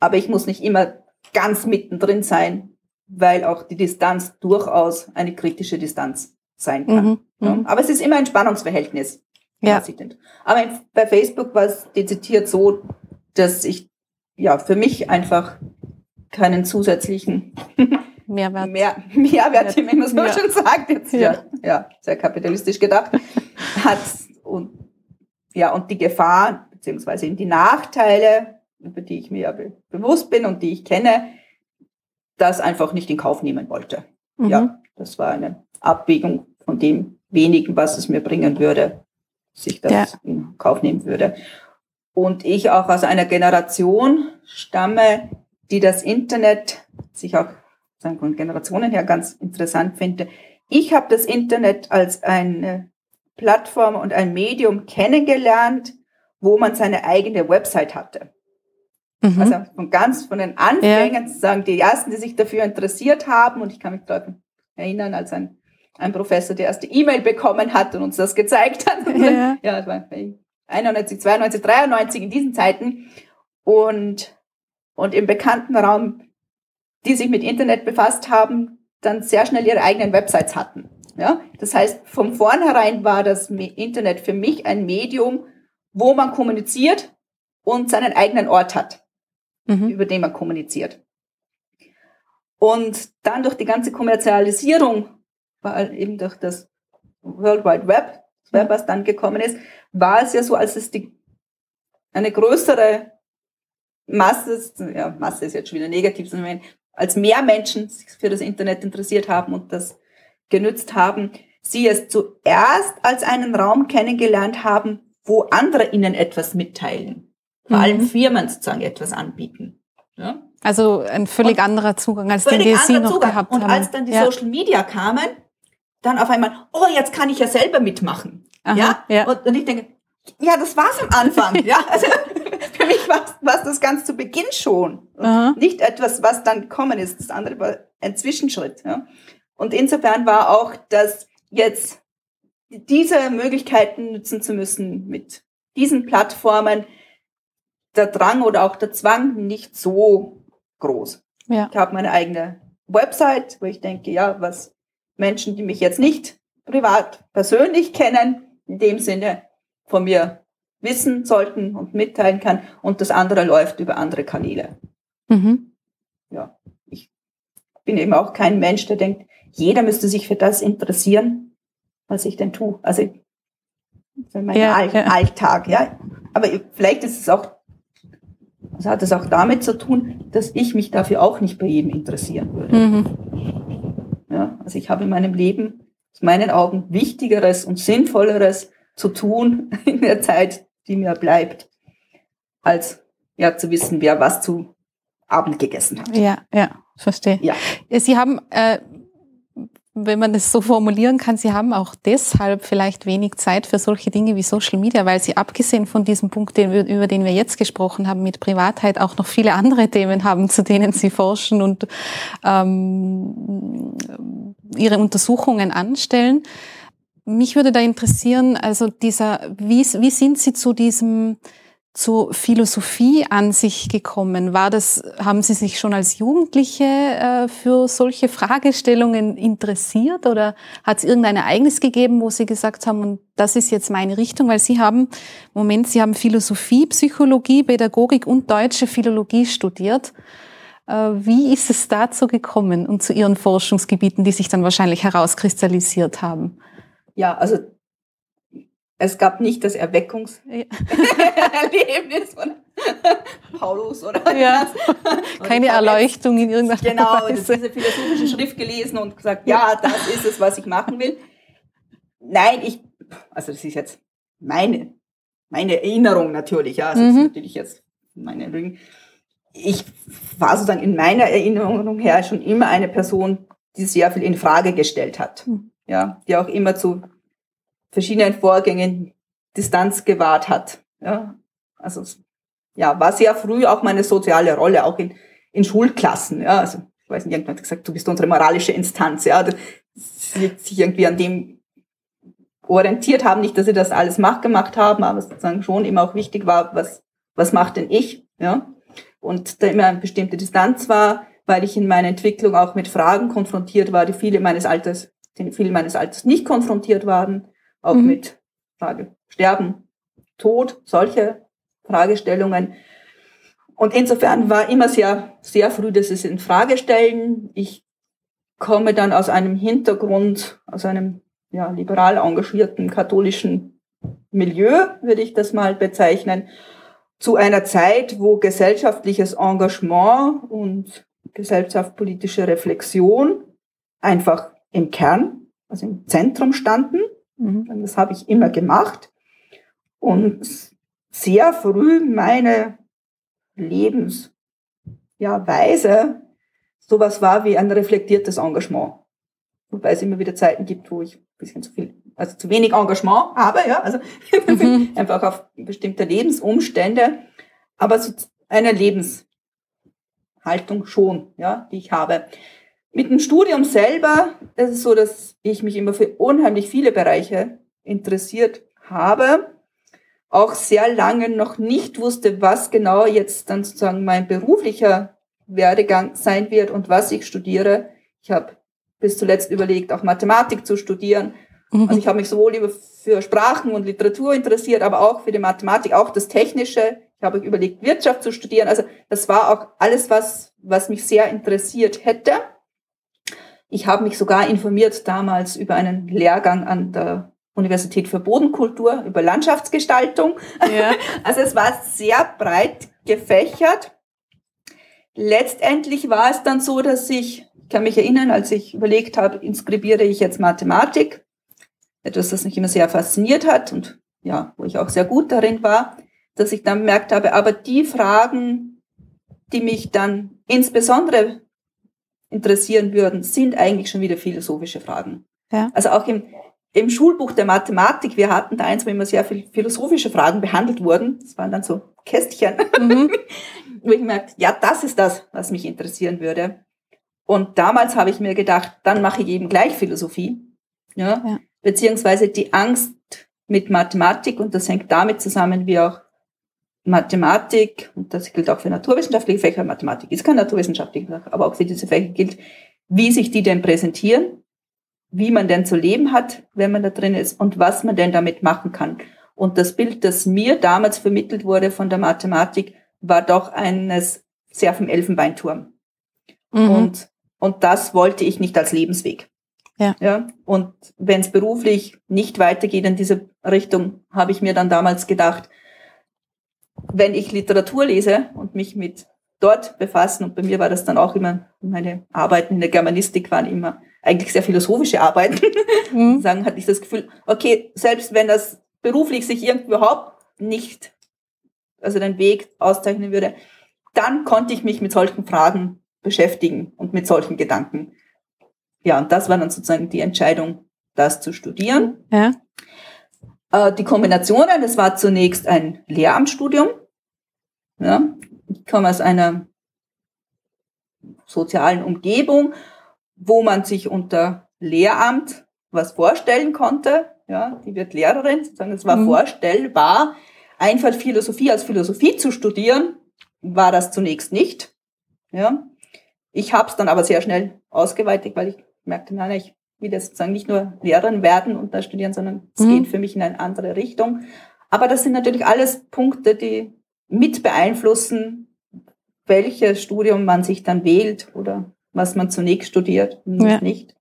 [0.00, 1.02] Aber ich muss nicht immer
[1.32, 2.76] ganz mittendrin sein,
[3.06, 7.04] weil auch die Distanz durchaus eine kritische Distanz sein kann.
[7.04, 7.20] Mhm.
[7.40, 7.54] Ja.
[7.54, 7.66] Mhm.
[7.66, 9.24] Aber es ist immer ein Spannungsverhältnis.
[9.62, 9.82] Ja.
[10.44, 12.82] Aber bei Facebook war es dezidiert so,
[13.34, 13.88] dass ich
[14.36, 15.58] ja für mich einfach
[16.30, 17.54] keinen zusätzlichen
[18.26, 20.32] Mehrwert, mehr, Mehrwert, wie man es ja.
[20.32, 21.44] schon sagt, jetzt ja.
[21.62, 23.12] ja, sehr kapitalistisch gedacht,
[23.84, 23.98] hat
[24.42, 24.70] und
[25.54, 30.46] ja, und die Gefahr, beziehungsweise die Nachteile, über die ich mir ja be bewusst bin
[30.46, 31.34] und die ich kenne,
[32.38, 34.04] das einfach nicht in Kauf nehmen wollte.
[34.38, 34.48] Mhm.
[34.48, 39.04] Ja, das war eine Abwägung von dem wenigen, was es mir bringen würde,
[39.52, 40.06] sich das ja.
[40.22, 41.34] in Kauf nehmen würde.
[42.14, 45.30] Und ich auch aus einer Generation stamme,
[45.70, 47.48] die das Internet sich auch
[47.98, 50.28] sagen, von Generationen her ganz interessant finde.
[50.68, 52.90] Ich habe das Internet als eine
[53.36, 55.94] Plattform und ein Medium kennengelernt,
[56.40, 58.32] wo man seine eigene Website hatte.
[59.22, 59.40] Mhm.
[59.40, 61.32] Also von ganz von den Anfängen ja.
[61.32, 64.42] sagen, die ersten, die sich dafür interessiert haben, und ich kann mich daran
[64.74, 65.58] erinnern, als ein
[65.98, 69.06] ein Professor die erste E-Mail bekommen hat und uns das gezeigt hat.
[69.16, 70.08] Ja, ja das war
[70.66, 73.10] 91, 92, 93 in diesen Zeiten.
[73.64, 74.36] Und,
[74.94, 76.22] und im bekannten Raum,
[77.04, 80.88] die sich mit Internet befasst haben, dann sehr schnell ihre eigenen Websites hatten.
[81.16, 85.46] Ja, das heißt, von vornherein war das Internet für mich ein Medium,
[85.92, 87.14] wo man kommuniziert
[87.62, 89.04] und seinen eigenen Ort hat,
[89.66, 89.90] mhm.
[89.90, 91.04] über den man kommuniziert.
[92.58, 95.08] Und dann durch die ganze Kommerzialisierung
[95.62, 96.68] war eben durch das
[97.22, 99.56] World Wide Web, das Web, was dann gekommen ist,
[99.92, 101.16] war es ja so, als es die,
[102.12, 103.12] eine größere
[104.06, 104.60] Masse,
[104.94, 106.60] ja, Masse ist jetzt schon wieder negativ, sondern
[106.92, 109.98] als mehr Menschen sich für das Internet interessiert haben und das
[110.50, 111.32] genützt haben,
[111.62, 117.34] sie es zuerst als einen Raum kennengelernt haben, wo andere ihnen etwas mitteilen.
[117.66, 117.82] Vor mhm.
[117.82, 119.82] allem Firmen sozusagen etwas anbieten.
[120.16, 120.42] Ja?
[120.62, 123.30] Also ein völlig und anderer Zugang, als den die Sie noch Zugang.
[123.30, 123.70] gehabt und haben.
[123.70, 124.24] Und als dann die ja.
[124.24, 125.28] Social Media kamen,
[126.02, 128.48] dann auf einmal, oh, jetzt kann ich ja selber mitmachen.
[128.64, 129.04] Aha, ja?
[129.08, 129.26] ja.
[129.26, 129.86] Und, und ich denke,
[130.40, 131.64] ja, das war's am Anfang.
[131.64, 132.06] ja, also
[132.72, 133.24] für mich war
[133.64, 135.08] das ganz zu Beginn schon.
[135.56, 137.20] Nicht etwas, was dann gekommen ist.
[137.20, 138.82] Das andere war ein Zwischenschritt.
[138.84, 139.06] Ja?
[139.54, 142.02] Und insofern war auch, dass jetzt
[142.68, 145.44] diese Möglichkeiten nutzen zu müssen mit
[145.76, 146.86] diesen Plattformen,
[147.94, 150.44] der Drang oder auch der Zwang nicht so
[150.78, 151.22] groß.
[151.48, 151.68] Ja.
[151.70, 154.71] Ich habe meine eigene Website, wo ich denke, ja, was
[155.16, 159.42] Menschen, die mich jetzt nicht privat persönlich kennen, in dem Sinne
[159.86, 160.44] von mir
[160.80, 162.62] wissen sollten und mitteilen kann.
[162.82, 164.78] Und das andere läuft über andere Kanäle.
[165.28, 165.72] Mhm.
[166.30, 167.10] Ja, ich
[167.84, 171.56] bin eben auch kein Mensch, der denkt, jeder müsste sich für das interessieren,
[172.08, 172.78] was ich denn tue.
[172.82, 173.12] Also
[174.28, 175.04] für meinen ja, All ja.
[175.04, 175.98] Alltag, ja.
[176.34, 177.52] Aber vielleicht ist es auch,
[178.72, 181.90] also hat es auch damit zu tun, dass ich mich dafür auch nicht bei jedem
[181.90, 182.76] interessieren würde.
[182.76, 183.61] Mhm.
[184.32, 189.70] Ja, also ich habe in meinem Leben aus meinen Augen Wichtigeres und Sinnvolleres, zu tun
[189.84, 191.68] in der Zeit, die mir bleibt,
[192.62, 193.02] als
[193.36, 194.74] ja zu wissen, wer was zu
[195.26, 196.14] Abend gegessen hat.
[196.14, 197.38] Ja, ja, verstehe.
[197.40, 197.54] Ja.
[197.98, 198.80] Sie haben äh,
[199.94, 204.10] wenn man das so formulieren kann, Sie haben auch deshalb vielleicht wenig Zeit für solche
[204.10, 207.58] Dinge wie Social Media, weil Sie abgesehen von diesem Punkt, den über den wir jetzt
[207.58, 211.86] gesprochen haben, mit Privatheit auch noch viele andere Themen haben, zu denen Sie forschen und
[212.42, 213.94] ähm,
[214.76, 216.42] Ihre Untersuchungen anstellen.
[217.26, 221.36] Mich würde da interessieren, also dieser, wie, wie sind Sie zu diesem
[221.94, 224.54] zur Philosophie an sich gekommen?
[224.54, 230.98] War das, haben Sie sich schon als Jugendliche äh, für solche Fragestellungen interessiert oder hat
[230.98, 234.48] es irgendein Ereignis gegeben, wo Sie gesagt haben, und das ist jetzt meine Richtung?
[234.48, 235.08] Weil Sie haben,
[235.52, 240.14] Moment, Sie haben Philosophie, Psychologie, Pädagogik und deutsche Philologie studiert.
[240.86, 246.22] Äh, wie ist es dazu gekommen und zu Ihren Forschungsgebieten, die sich dann wahrscheinlich herauskristallisiert
[246.22, 246.58] haben?
[247.14, 247.58] Ja, also
[249.02, 252.52] es gab nicht das Erweckungserlebnis von
[253.58, 254.68] Paulus oder ja.
[255.42, 257.56] keine Erleuchtung in irgendeiner genau, Weise.
[257.56, 261.16] Genau, diese philosophische Schrift gelesen und gesagt, ja, das ist es, was ich machen will.
[262.20, 262.78] Nein, ich,
[263.30, 263.98] also das ist jetzt
[264.38, 264.94] meine,
[265.50, 267.06] meine Erinnerung natürlich, ja, also mhm.
[267.06, 267.26] das ist mhm.
[267.26, 267.82] natürlich jetzt
[268.14, 268.78] meine Erinnerung.
[269.52, 269.84] Ich
[270.38, 274.74] war sozusagen in meiner Erinnerung her schon immer eine Person, die sehr viel in Frage
[274.74, 275.44] gestellt hat.
[275.48, 275.72] Mhm.
[275.88, 277.02] Ja, die auch immer zu
[277.92, 279.12] verschiedenen Vorgängen
[279.56, 280.82] Distanz gewahrt hat.
[281.00, 281.36] Ja,
[281.76, 282.02] also
[282.74, 285.14] ja, war sehr früh auch meine soziale Rolle, auch in,
[285.52, 286.42] in Schulklassen.
[286.42, 289.26] Ja, also ich weiß nicht, irgendwann hat gesagt, du bist unsere moralische Instanz.
[289.26, 289.44] Ja,
[289.94, 291.60] sie sich irgendwie an dem
[292.66, 296.46] orientiert haben, nicht, dass sie das alles gemacht haben, aber sozusagen schon immer auch wichtig
[296.46, 297.02] war, was
[297.34, 298.26] was macht denn ich?
[298.38, 298.72] Ja,
[299.20, 303.28] und da immer eine bestimmte Distanz war, weil ich in meiner Entwicklung auch mit Fragen
[303.28, 307.48] konfrontiert war, die viele meines Alters, die viele meines Alters nicht konfrontiert waren
[307.82, 308.06] auch mhm.
[308.06, 308.40] mit
[308.78, 309.88] Frage Sterben,
[310.38, 311.46] Tod, solche
[311.84, 312.74] Fragestellungen.
[313.76, 317.50] Und insofern war immer sehr, sehr früh das ist in Frage stellen.
[317.54, 317.84] Ich
[318.58, 321.20] komme dann aus einem Hintergrund, aus einem
[321.50, 323.80] ja, liberal engagierten katholischen
[324.30, 324.70] Milieu,
[325.02, 326.48] würde ich das mal bezeichnen,
[327.18, 333.44] zu einer Zeit, wo gesellschaftliches Engagement und gesellschaftspolitische Reflexion
[334.00, 337.00] einfach im Kern, also im Zentrum standen.
[337.42, 337.82] Mhm.
[337.82, 339.12] Das habe ich immer gemacht
[339.98, 340.46] und
[341.10, 342.78] sehr früh meine
[343.54, 344.30] Lebensweise
[345.18, 346.22] ja,
[346.78, 348.94] sowas war wie ein reflektiertes Engagement.
[349.70, 352.72] Wobei es immer wieder Zeiten gibt, wo ich ein bisschen zu viel, also zu wenig
[352.72, 353.98] Engagement habe, ja, also
[354.46, 354.90] mhm.
[354.96, 357.20] einfach auf bestimmte Lebensumstände,
[357.76, 358.12] aber so
[358.48, 359.26] eine Lebenshaltung
[360.84, 362.26] schon, ja, die ich habe.
[362.92, 367.58] Mit dem Studium selber ist es so, dass ich mich immer für unheimlich viele Bereiche
[367.84, 369.54] interessiert habe.
[370.28, 375.16] Auch sehr lange noch nicht wusste, was genau jetzt dann sozusagen mein beruflicher
[375.46, 377.88] Werdegang sein wird und was ich studiere.
[378.22, 378.56] Ich habe
[379.00, 381.34] bis zuletzt überlegt, auch Mathematik zu studieren.
[381.72, 381.88] Mhm.
[381.88, 385.92] Also ich habe mich sowohl für Sprachen und Literatur interessiert, aber auch für die Mathematik,
[385.92, 386.98] auch das Technische.
[387.18, 388.68] Ich habe überlegt, Wirtschaft zu studieren.
[388.68, 392.32] Also das war auch alles was, was mich sehr interessiert hätte.
[393.72, 399.22] Ich habe mich sogar informiert damals über einen Lehrgang an der Universität für Bodenkultur, über
[399.22, 400.38] Landschaftsgestaltung.
[400.60, 400.92] Ja.
[401.24, 403.96] Also es war sehr breit gefächert.
[405.14, 409.38] Letztendlich war es dann so, dass ich, ich kann mich erinnern, als ich überlegt habe,
[409.38, 411.24] inskribiere ich jetzt Mathematik,
[412.02, 415.62] etwas, das mich immer sehr fasziniert hat und ja, wo ich auch sehr gut darin
[415.62, 415.96] war,
[416.34, 418.82] dass ich dann bemerkt habe, aber die Fragen,
[419.50, 421.40] die mich dann insbesondere
[422.32, 425.24] interessieren würden, sind eigentlich schon wieder philosophische Fragen.
[425.52, 425.70] Ja.
[425.74, 426.24] Also auch im,
[426.72, 430.82] im Schulbuch der Mathematik, wir hatten da eins, wo immer sehr viele philosophische Fragen behandelt
[430.82, 431.18] wurden.
[431.20, 433.10] Das waren dann so Kästchen, mhm.
[433.82, 436.64] wo ich merkte, ja, das ist das, was mich interessieren würde.
[437.24, 440.40] Und damals habe ich mir gedacht, dann mache ich eben gleich Philosophie.
[440.94, 441.22] Ja?
[441.24, 441.38] ja.
[441.62, 442.94] Beziehungsweise die Angst
[443.46, 446.00] mit Mathematik, und das hängt damit zusammen, wie auch
[446.84, 451.54] Mathematik, und das gilt auch für naturwissenschaftliche Fächer, Mathematik ist kein naturwissenschaftlicher Fach, aber auch
[451.54, 452.38] für diese Fächer gilt,
[452.88, 454.42] wie sich die denn präsentieren,
[455.10, 458.12] wie man denn zu leben hat, wenn man da drin ist und was man denn
[458.12, 458.98] damit machen kann.
[459.34, 464.74] Und das Bild, das mir damals vermittelt wurde von der Mathematik, war doch eines sehr
[464.74, 465.72] vom Elfenbeinturm.
[466.52, 466.70] Mhm.
[466.70, 467.08] Und,
[467.38, 469.30] und das wollte ich nicht als Lebensweg.
[469.78, 469.96] Ja.
[470.00, 470.28] ja.
[470.44, 475.48] Und wenn es beruflich nicht weitergeht in diese Richtung, habe ich mir dann damals gedacht,
[476.92, 479.06] wenn ich Literatur lese und mich mit
[479.40, 483.30] dort befassen, und bei mir war das dann auch immer, meine Arbeiten in der Germanistik
[483.30, 485.40] waren immer eigentlich sehr philosophische Arbeiten,
[485.92, 486.20] mhm.
[486.22, 490.92] sagen hatte ich das Gefühl, okay, selbst wenn das beruflich sich irgendwie überhaupt nicht,
[491.80, 493.34] also den Weg auszeichnen würde,
[493.94, 497.92] dann konnte ich mich mit solchen Fragen beschäftigen und mit solchen Gedanken.
[498.82, 500.64] Ja, und das war dann sozusagen die Entscheidung,
[500.94, 502.04] das zu studieren.
[502.10, 502.32] Ja.
[503.52, 506.68] Äh, die Kombinationen, das war zunächst ein Lehramtsstudium.
[507.78, 508.02] Ja,
[508.48, 509.46] ich komme aus einer
[511.26, 512.54] sozialen Umgebung,
[513.16, 517.10] wo man sich unter Lehramt was vorstellen konnte.
[517.28, 519.06] Ja, die wird Lehrerin, sozusagen, es war mhm.
[519.06, 520.16] vorstellbar,
[520.58, 522.96] einfach Philosophie als Philosophie zu studieren,
[523.40, 524.74] war das zunächst nicht.
[525.30, 525.66] Ja.
[526.32, 529.54] Ich habe es dann aber sehr schnell ausgeweitet, weil ich merkte, nein, ich
[529.90, 532.78] jetzt sozusagen nicht nur Lehrerin werden und da studieren, sondern es mhm.
[532.78, 534.20] geht für mich in eine andere Richtung.
[534.70, 536.72] Aber das sind natürlich alles Punkte, die
[537.08, 538.54] mit beeinflussen,
[539.26, 543.60] welches Studium man sich dann wählt oder was man zunächst studiert und ja.
[543.60, 543.94] nicht.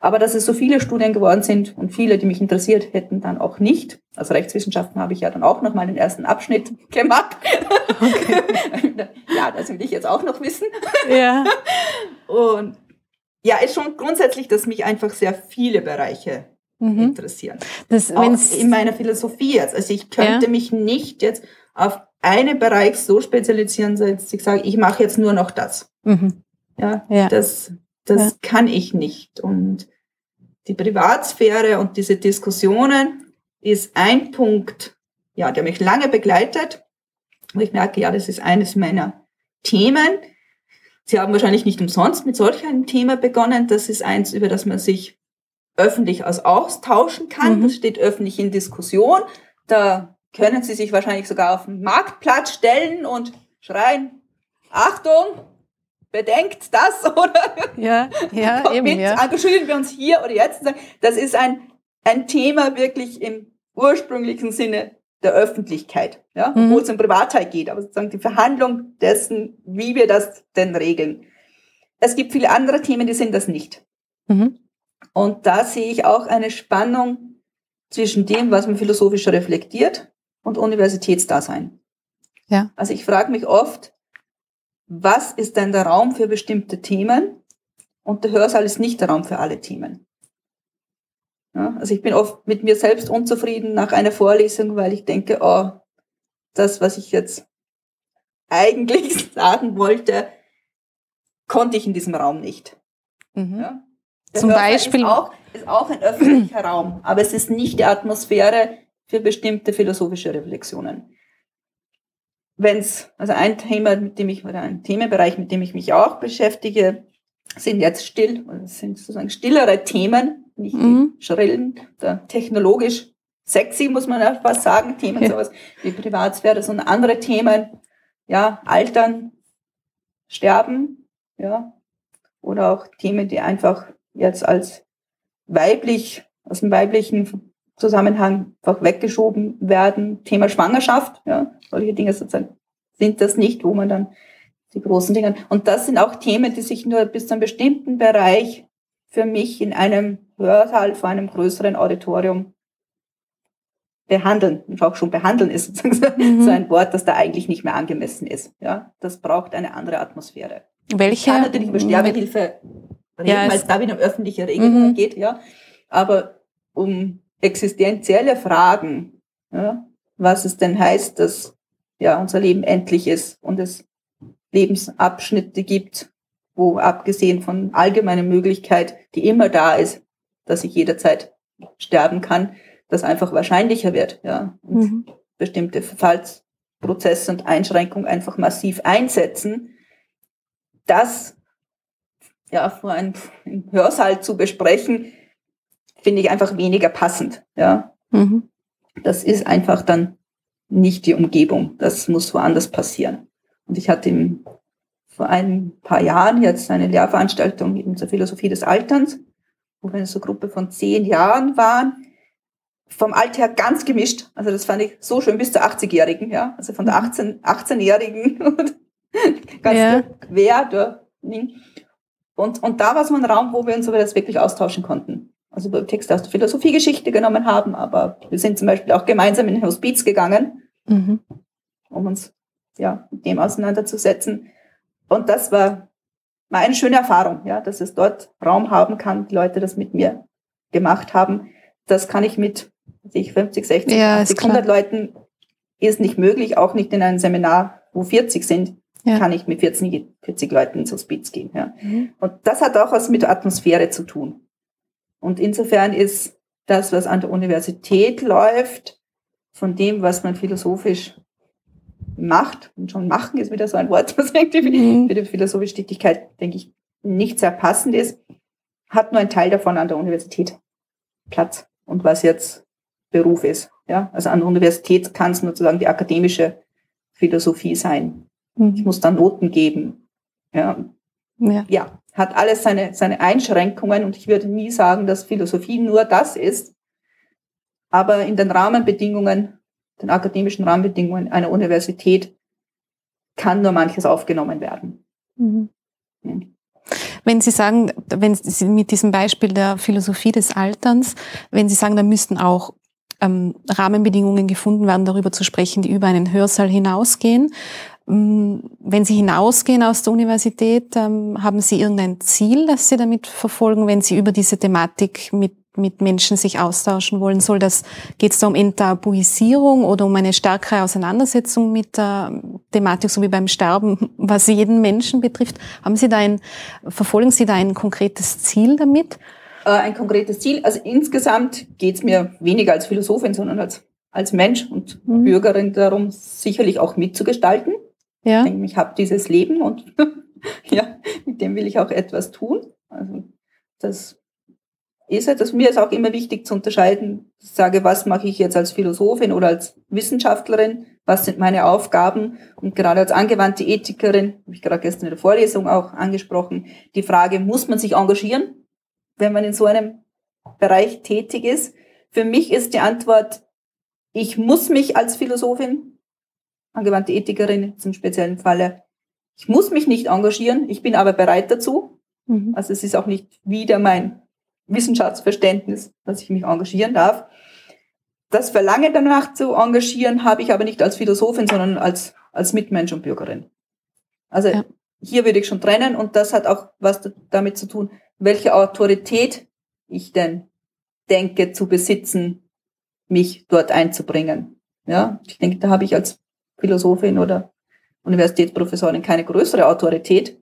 [0.00, 3.38] Aber dass es so viele Studien geworden sind und viele, die mich interessiert hätten, dann
[3.38, 3.98] auch nicht.
[4.14, 7.36] Also Rechtswissenschaften habe ich ja dann auch noch mal den ersten Abschnitt gemacht.
[8.00, 8.42] Okay.
[9.36, 10.68] ja, das will ich jetzt auch noch wissen.
[11.08, 11.44] Ja.
[12.26, 12.76] Und
[13.44, 16.46] ja, ist schon grundsätzlich, dass mich einfach sehr viele Bereiche
[16.78, 17.00] mhm.
[17.00, 17.58] interessieren.
[17.88, 19.74] Das, auch in meiner Philosophie jetzt.
[19.74, 20.50] Also ich könnte ja.
[20.50, 25.32] mich nicht jetzt auf einen Bereich so spezialisieren, dass ich sage, ich mache jetzt nur
[25.32, 25.92] noch das.
[26.02, 26.42] Mhm.
[26.78, 27.72] Ja, ja, das,
[28.04, 28.36] das ja.
[28.42, 29.40] kann ich nicht.
[29.40, 29.88] Und
[30.66, 34.96] die Privatsphäre und diese Diskussionen ist ein Punkt,
[35.34, 36.84] ja, der mich lange begleitet.
[37.54, 39.24] Und ich merke, ja, das ist eines meiner
[39.62, 40.18] Themen.
[41.08, 43.68] Sie haben wahrscheinlich nicht umsonst mit solch einem Thema begonnen.
[43.68, 45.18] Das ist eins, über das man sich
[45.76, 47.58] öffentlich austauschen kann.
[47.58, 47.62] Mhm.
[47.62, 49.20] Das steht öffentlich in Diskussion.
[49.68, 54.22] Da können Sie sich wahrscheinlich sogar auf den Marktplatz stellen und schreien,
[54.70, 55.40] Achtung,
[56.10, 57.40] bedenkt das oder
[57.76, 59.22] ja, ja, eben, mit, ja.
[59.22, 60.62] engagieren wir uns hier oder jetzt.
[61.00, 61.70] Das ist ein,
[62.04, 64.95] ein Thema wirklich im ursprünglichen Sinne
[65.26, 66.70] der Öffentlichkeit, ja, mhm.
[66.70, 71.26] wo es um Privatheit geht, aber sozusagen die Verhandlung dessen, wie wir das denn regeln.
[71.98, 73.84] Es gibt viele andere Themen, die sind das nicht.
[74.28, 74.58] Mhm.
[75.12, 77.40] Und da sehe ich auch eine Spannung
[77.90, 80.12] zwischen dem, was man philosophisch reflektiert
[80.42, 81.80] und Universitätsdasein.
[82.46, 82.70] Ja.
[82.76, 83.94] Also ich frage mich oft,
[84.86, 87.42] was ist denn der Raum für bestimmte Themen?
[88.04, 90.06] Und der Hörsaal ist nicht der Raum für alle Themen.
[91.56, 95.38] Ja, also ich bin oft mit mir selbst unzufrieden nach einer Vorlesung, weil ich denke,
[95.40, 95.70] oh,
[96.52, 97.48] das, was ich jetzt
[98.50, 100.28] eigentlich sagen wollte,
[101.48, 102.76] konnte ich in diesem Raum nicht.
[103.32, 103.58] Mhm.
[103.58, 103.82] Ja?
[104.34, 108.76] Zum Beispiel ist auch, ist auch ein öffentlicher Raum, aber es ist nicht die Atmosphäre
[109.06, 111.16] für bestimmte philosophische Reflexionen.
[112.58, 116.20] Wenn's, also ein Thema, mit dem ich, oder ein Themenbereich, mit dem ich mich auch
[116.20, 117.06] beschäftige,
[117.56, 121.14] sind jetzt still, sind sozusagen stillere Themen, nicht mhm.
[121.18, 123.12] die schrillen, oder technologisch
[123.44, 125.30] sexy, muss man ja fast sagen, Themen ja.
[125.30, 125.50] sowas
[125.82, 127.80] wie Privatsphäre, sondern andere Themen,
[128.26, 129.32] ja, altern,
[130.28, 131.72] sterben, ja,
[132.40, 134.84] oder auch Themen, die einfach jetzt als
[135.46, 140.24] weiblich, aus dem weiblichen Zusammenhang einfach weggeschoben werden.
[140.24, 142.56] Thema Schwangerschaft, ja, solche Dinge sozusagen
[142.98, 144.08] sind das nicht, wo man dann
[144.74, 145.34] die großen Dinge.
[145.48, 148.66] Und das sind auch Themen, die sich nur bis zu einem bestimmten Bereich
[149.08, 152.54] für mich in einem Hörsaal vor einem größeren Auditorium
[154.06, 154.62] behandeln.
[154.66, 156.42] Und auch schon behandeln ist sozusagen mhm.
[156.42, 158.52] so ein Wort, das da eigentlich nicht mehr angemessen ist.
[158.60, 160.62] Ja, das braucht eine andere Atmosphäre.
[160.94, 161.14] Welche?
[161.14, 162.60] Ich kann natürlich über Sterbehilfe
[163.18, 164.94] reden, ja, weil es da wieder um öffentliche Regelungen mhm.
[164.94, 165.40] geht, ja.
[165.88, 166.40] Aber
[166.72, 169.20] um existenzielle Fragen,
[169.52, 169.84] ja,
[170.16, 171.56] was es denn heißt, dass
[171.98, 173.84] ja unser Leben endlich ist und es
[174.56, 176.10] Lebensabschnitte gibt,
[176.54, 180.02] wo abgesehen von allgemeiner Möglichkeit, die immer da ist,
[180.46, 181.34] dass ich jederzeit
[181.78, 182.56] sterben kann,
[182.88, 184.58] das einfach wahrscheinlicher wird, ja.
[184.62, 185.06] Und mhm.
[185.38, 189.76] bestimmte Verfallsprozesse und Einschränkungen einfach massiv einsetzen.
[190.86, 191.36] Das
[192.50, 193.14] ja vor einem
[193.70, 195.12] Hörsaal zu besprechen,
[196.00, 197.94] finde ich einfach weniger passend, ja.
[198.10, 198.48] Mhm.
[199.02, 200.16] Das ist einfach dann
[200.68, 201.76] nicht die Umgebung.
[201.78, 203.25] Das muss woanders passieren.
[203.66, 204.38] Und ich hatte
[205.08, 209.18] vor ein paar Jahren jetzt eine Lehrveranstaltung eben zur Philosophie des Alterns,
[209.80, 212.02] wo wir eine so Gruppe von zehn Jahren waren.
[212.88, 214.30] Vom Alter her ganz gemischt.
[214.34, 216.54] Also das fand ich so schön bis zur 80-Jährigen, ja.
[216.56, 217.40] Also von der 18, mhm.
[217.42, 218.38] 18-Jährigen
[219.62, 220.02] ganz ja.
[220.02, 221.48] quer durch.
[222.36, 225.32] Und, und da war so ein Raum, wo wir uns über das wirklich austauschen konnten.
[225.50, 229.48] Also wir Texte aus der Philosophiegeschichte genommen haben, aber wir sind zum Beispiel auch gemeinsam
[229.48, 231.20] in den Hospiz gegangen, mhm.
[231.88, 232.35] um uns
[232.78, 234.50] ja, mit dem auseinanderzusetzen.
[235.08, 235.88] Und das war,
[236.48, 239.94] war eine schöne Erfahrung, ja, dass es dort Raum haben kann, die Leute das mit
[239.94, 240.24] mir
[240.72, 241.50] gemacht haben.
[241.86, 242.72] Das kann ich mit
[243.04, 245.14] sich 50, 60, ja, 80, 100 Leuten
[245.78, 249.18] ist nicht möglich, auch nicht in einem Seminar, wo 40 sind, ja.
[249.18, 251.50] kann ich mit 40, 40 Leuten ins Hospiz gehen.
[251.54, 251.74] Ja.
[251.80, 252.14] Mhm.
[252.18, 254.46] Und das hat auch was mit der Atmosphäre zu tun.
[255.20, 259.00] Und insofern ist das, was an der Universität läuft,
[259.52, 261.18] von dem, was man philosophisch
[262.16, 265.08] macht, und schon machen ist wieder so ein Wort, was irgendwie mhm.
[265.08, 268.18] für die philosophische Tätigkeit, denke ich, nicht sehr passend ist,
[268.88, 270.58] hat nur ein Teil davon an der Universität
[271.30, 271.66] Platz.
[271.84, 272.66] Und was jetzt
[273.10, 273.70] Beruf ist.
[273.88, 276.62] Ja, also an der Universität kann es sozusagen die akademische
[277.12, 278.26] Philosophie sein.
[278.56, 278.74] Mhm.
[278.74, 280.08] Ich muss dann Noten geben.
[280.52, 280.84] Ja.
[281.38, 281.64] ja.
[281.68, 286.36] ja, hat alles seine, seine Einschränkungen und ich würde nie sagen, dass Philosophie nur das
[286.36, 286.74] ist.
[287.90, 289.55] Aber in den Rahmenbedingungen,
[290.02, 292.36] den akademischen Rahmenbedingungen einer Universität
[293.36, 295.04] kann nur manches aufgenommen werden.
[295.36, 295.68] Mhm.
[297.24, 301.14] Wenn Sie sagen, wenn Sie mit diesem Beispiel der Philosophie des Alterns,
[301.50, 302.74] wenn Sie sagen, da müssten auch
[303.20, 307.52] ähm, Rahmenbedingungen gefunden werden, darüber zu sprechen, die über einen Hörsaal hinausgehen.
[308.08, 313.26] Ähm, wenn Sie hinausgehen aus der Universität, ähm, haben Sie irgendein Ziel, das Sie damit
[313.26, 317.40] verfolgen, wenn Sie über diese Thematik mit mit Menschen sich austauschen wollen?
[317.40, 317.82] Soll das,
[318.18, 323.28] geht es da um Enttabuisierung oder um eine stärkere Auseinandersetzung mit der Thematik, so wie
[323.28, 325.58] beim Sterben, was jeden Menschen betrifft?
[325.82, 326.40] Haben Sie da ein,
[326.88, 329.18] verfolgen Sie da ein konkretes Ziel damit?
[329.66, 330.60] Äh, ein konkretes Ziel.
[330.62, 335.24] Also insgesamt geht es mir weniger als Philosophin, sondern als, als Mensch und mhm.
[335.24, 337.74] Bürgerin darum, sicherlich auch mitzugestalten.
[338.22, 338.44] Ja.
[338.44, 339.84] Ich denke, ich habe dieses Leben und
[340.64, 342.60] ja, mit dem will ich auch etwas tun.
[342.88, 343.24] Also
[343.80, 344.22] das
[345.08, 348.38] ist es, dass mir ist auch immer wichtig zu unterscheiden, ich sage, was mache ich
[348.38, 354.40] jetzt als Philosophin oder als Wissenschaftlerin, was sind meine Aufgaben und gerade als angewandte Ethikerin,
[354.44, 358.66] habe ich gerade gestern in der Vorlesung auch angesprochen, die Frage, muss man sich engagieren,
[359.16, 360.02] wenn man in so einem
[360.58, 361.74] Bereich tätig ist?
[362.10, 363.42] Für mich ist die Antwort,
[364.12, 365.98] ich muss mich als Philosophin,
[366.72, 368.82] angewandte Ethikerin zum speziellen Falle,
[369.38, 372.00] ich muss mich nicht engagieren, ich bin aber bereit dazu.
[372.26, 372.54] Mhm.
[372.56, 374.22] Also es ist auch nicht wieder mein
[374.66, 377.24] Wissenschaftsverständnis, dass ich mich engagieren darf.
[378.30, 382.92] Das Verlangen danach zu engagieren habe ich aber nicht als Philosophin, sondern als, als Mitmensch
[382.92, 383.50] und Bürgerin.
[384.28, 384.64] Also ja.
[385.00, 389.46] hier würde ich schon trennen und das hat auch was damit zu tun, welche Autorität
[389.88, 390.48] ich denn
[391.08, 392.48] denke zu besitzen,
[393.08, 394.60] mich dort einzubringen.
[394.86, 396.20] Ja, ich denke, da habe ich als
[396.58, 397.52] Philosophin oder
[398.02, 400.40] Universitätsprofessorin keine größere Autorität.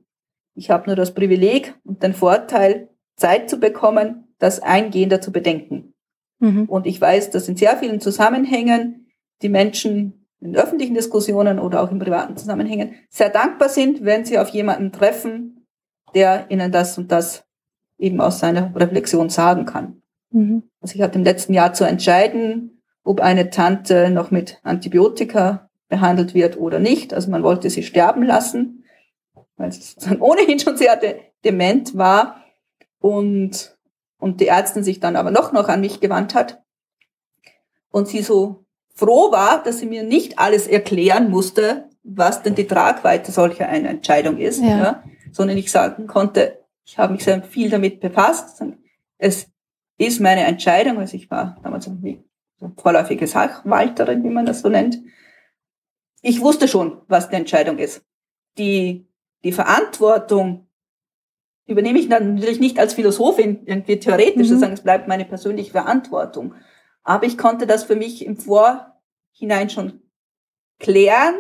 [0.55, 5.95] Ich habe nur das Privileg und den Vorteil, Zeit zu bekommen, das eingehender zu bedenken.
[6.41, 6.65] Mhm.
[6.65, 9.07] Und ich weiß, dass in sehr vielen Zusammenhängen
[9.43, 14.39] die Menschen in öffentlichen Diskussionen oder auch in privaten Zusammenhängen sehr dankbar sind, wenn sie
[14.39, 15.67] auf jemanden treffen,
[16.15, 17.45] der ihnen das und das
[17.99, 20.03] eben aus seiner Reflexion sagen kann.
[20.31, 20.65] Mhm.
[20.81, 26.35] Also ich hatte im letzten Jahr zu entscheiden, ob eine Tante noch mit Antibiotika behandelt
[26.35, 27.15] wird oder nicht.
[27.15, 28.85] Also man wollte sie sterben lassen,
[29.57, 32.44] weil sie ohnehin schon sehr de dement war
[33.05, 33.77] und,
[34.19, 36.63] und die Ärztin sich dann aber noch, noch an mich gewandt hat
[37.91, 42.67] und sie so froh war, dass sie mir nicht alles erklären musste, was denn die
[42.67, 44.79] Tragweite solcher einer Entscheidung ist, ja.
[44.79, 48.65] ja sondern ich sagen konnte, ich habe mich sehr viel damit befasst.
[49.19, 49.49] Es
[49.99, 54.97] ist meine Entscheidung, also ich war damals so vorläufige Sachwalterin, wie man das so nennt.
[56.23, 58.03] Ich wusste schon, was die Entscheidung ist.
[58.57, 59.07] Die,
[59.43, 60.69] die Verantwortung
[61.67, 64.59] übernehme ich natürlich nicht als Philosophin irgendwie theoretisch, mhm.
[64.59, 66.55] sagen, es bleibt meine persönliche Verantwortung.
[67.03, 70.01] Aber ich konnte das für mich im Vorhinein schon
[70.79, 71.35] klären,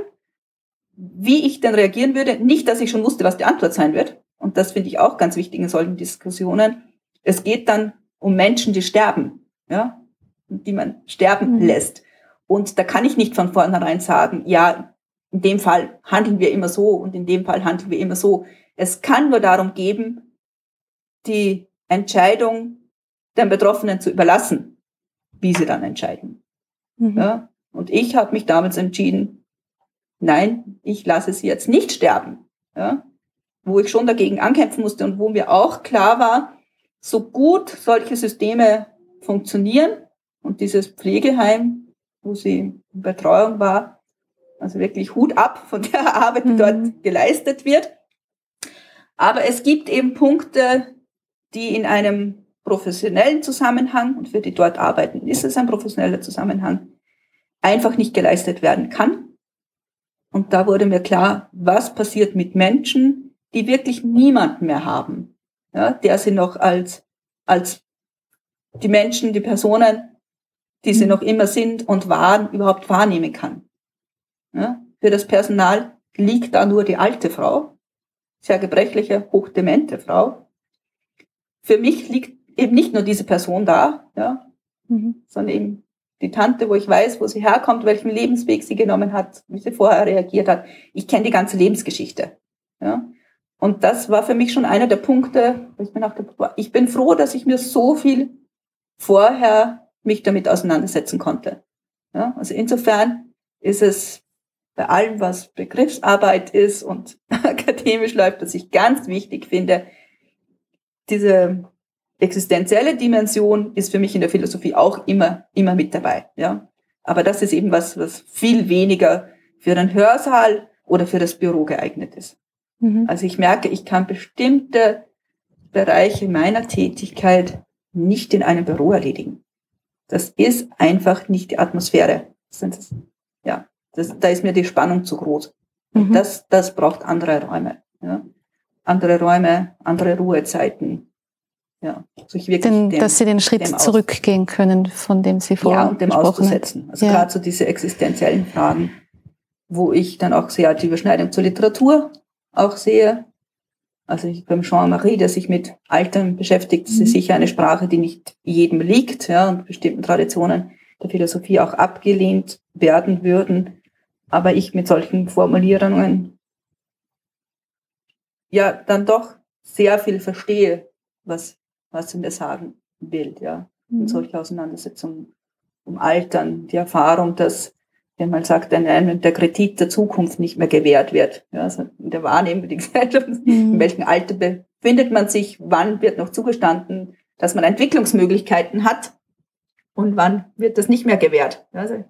[0.96, 2.36] wie ich denn reagieren würde.
[2.36, 4.22] Nicht, dass ich schon wusste, was die Antwort sein wird.
[4.38, 6.82] Und das finde ich auch ganz wichtig in solchen Diskussionen.
[7.22, 10.00] Es geht dann um Menschen, die sterben, ja,
[10.48, 11.66] die man sterben mhm.
[11.66, 12.02] lässt.
[12.46, 14.94] Und da kann ich nicht von vornherein sagen, ja,
[15.30, 18.46] in dem Fall handeln wir immer so und in dem Fall handeln wir immer so.
[18.76, 20.36] Es kann nur darum geben,
[21.26, 22.78] die Entscheidung
[23.36, 24.82] den Betroffenen zu überlassen,
[25.32, 26.42] wie sie dann entscheiden.
[26.96, 27.18] Mhm.
[27.18, 27.48] Ja?
[27.72, 29.44] Und ich habe mich damals entschieden,
[30.20, 32.48] nein, ich lasse sie jetzt nicht sterben.
[32.76, 33.04] Ja?
[33.64, 36.56] Wo ich schon dagegen ankämpfen musste und wo mir auch klar war,
[37.00, 38.86] so gut solche Systeme
[39.20, 40.06] funktionieren
[40.42, 44.02] und dieses Pflegeheim, wo sie in Betreuung war,
[44.60, 46.58] also wirklich Hut ab von der Arbeit, die mhm.
[46.58, 47.92] dort geleistet wird.
[49.16, 50.94] Aber es gibt eben Punkte,
[51.54, 56.88] die in einem professionellen Zusammenhang, und für die dort arbeiten ist es ein professioneller Zusammenhang,
[57.60, 59.36] einfach nicht geleistet werden kann.
[60.32, 65.38] Und da wurde mir klar, was passiert mit Menschen, die wirklich niemanden mehr haben,
[65.72, 67.06] ja, der sie noch als,
[67.46, 67.84] als
[68.82, 70.14] die Menschen, die Personen
[70.84, 71.10] die sie mhm.
[71.10, 73.68] noch immer sind und waren, überhaupt wahrnehmen kann.
[74.52, 74.80] Ja?
[75.00, 77.73] Für das Personal liegt da nur die alte Frau,
[78.44, 80.46] sehr gebrechliche, hochdemente Frau.
[81.62, 84.46] Für mich liegt eben nicht nur diese Person da, ja,
[84.86, 85.24] mhm.
[85.26, 85.84] sondern eben
[86.20, 89.72] die Tante, wo ich weiß, wo sie herkommt, welchen Lebensweg sie genommen hat, wie sie
[89.72, 90.66] vorher reagiert hat.
[90.92, 92.36] Ich kenne die ganze Lebensgeschichte.
[92.82, 93.08] Ja.
[93.58, 96.26] Und das war für mich schon einer der Punkte, wo ich mir dachte,
[96.56, 98.28] ich bin froh, dass ich mir so viel
[98.98, 101.64] vorher mich damit auseinandersetzen konnte.
[102.12, 102.34] Ja.
[102.36, 104.23] Also insofern ist es
[104.74, 109.86] bei allem, was Begriffsarbeit ist und akademisch läuft, was ich ganz wichtig finde,
[111.10, 111.64] diese
[112.18, 116.68] existenzielle Dimension ist für mich in der Philosophie auch immer, immer mit dabei, ja.
[117.02, 121.64] Aber das ist eben was, was viel weniger für den Hörsaal oder für das Büro
[121.64, 122.38] geeignet ist.
[122.78, 123.04] Mhm.
[123.08, 125.04] Also ich merke, ich kann bestimmte
[125.70, 127.62] Bereiche meiner Tätigkeit
[127.92, 129.44] nicht in einem Büro erledigen.
[130.08, 132.34] Das ist einfach nicht die Atmosphäre.
[132.60, 132.94] Das,
[133.44, 135.54] ja, das, da ist mir die Spannung zu groß.
[135.92, 136.12] Mhm.
[136.12, 137.82] Das, das braucht andere Räume.
[138.02, 138.22] Ja.
[138.84, 141.10] Andere Räume, andere Ruhezeiten.
[141.80, 145.82] Ja, sich wirklich den, dem, dass sie den Schritt zurückgehen können, von dem sie vorher
[145.82, 146.88] Ja, und dem auszusetzen.
[146.90, 147.12] Also ja.
[147.12, 148.90] gerade so diese existenziellen Fragen,
[149.68, 152.10] wo ich dann auch sehr die Überschneidung zur Literatur
[152.52, 153.26] auch sehe.
[154.06, 157.06] Also ich, beim Jean-Marie, der sich mit Altern beschäftigt, das ist mhm.
[157.06, 160.70] sicher eine Sprache, die nicht jedem liegt, ja, und bestimmten Traditionen
[161.02, 163.82] der Philosophie auch abgelehnt werden würden
[164.30, 166.38] aber ich mit solchen Formulierungen
[168.50, 170.88] ja dann doch sehr viel verstehe,
[171.24, 171.58] was,
[171.90, 173.68] was er mir sagen will, ja.
[173.88, 174.02] Mhm.
[174.02, 175.34] In solche Auseinandersetzungen
[175.84, 177.74] um Altern, die Erfahrung, dass,
[178.16, 182.10] wenn man sagt, einem der Kredit der Zukunft nicht mehr gewährt wird, ja, also in
[182.10, 183.74] der Wahrnehmung der Gesellschaft, mhm.
[183.74, 189.12] in welchem Alter befindet man sich, wann wird noch zugestanden, dass man Entwicklungsmöglichkeiten hat
[189.94, 191.66] und wann wird das nicht mehr gewährt.
[191.72, 192.04] Also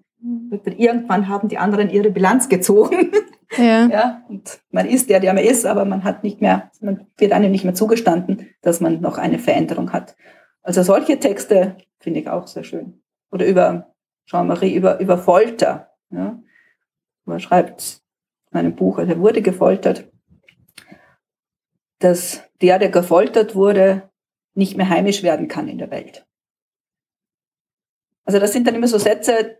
[0.78, 3.12] Irgendwann haben die anderen ihre Bilanz gezogen.
[3.56, 3.86] Ja.
[3.86, 4.24] ja.
[4.28, 7.52] Und man ist der, der man ist, aber man hat nicht mehr, man wird einem
[7.52, 10.16] nicht mehr zugestanden, dass man noch eine Veränderung hat.
[10.62, 13.02] Also solche Texte finde ich auch sehr schön.
[13.30, 13.94] Oder über
[14.26, 15.90] Jean-Marie, über, über Folter.
[16.10, 16.42] Ja.
[17.26, 18.02] Man schreibt
[18.50, 20.10] in einem Buch, also er wurde gefoltert,
[22.00, 24.10] dass der, der gefoltert wurde,
[24.54, 26.26] nicht mehr heimisch werden kann in der Welt.
[28.24, 29.58] Also das sind dann immer so Sätze,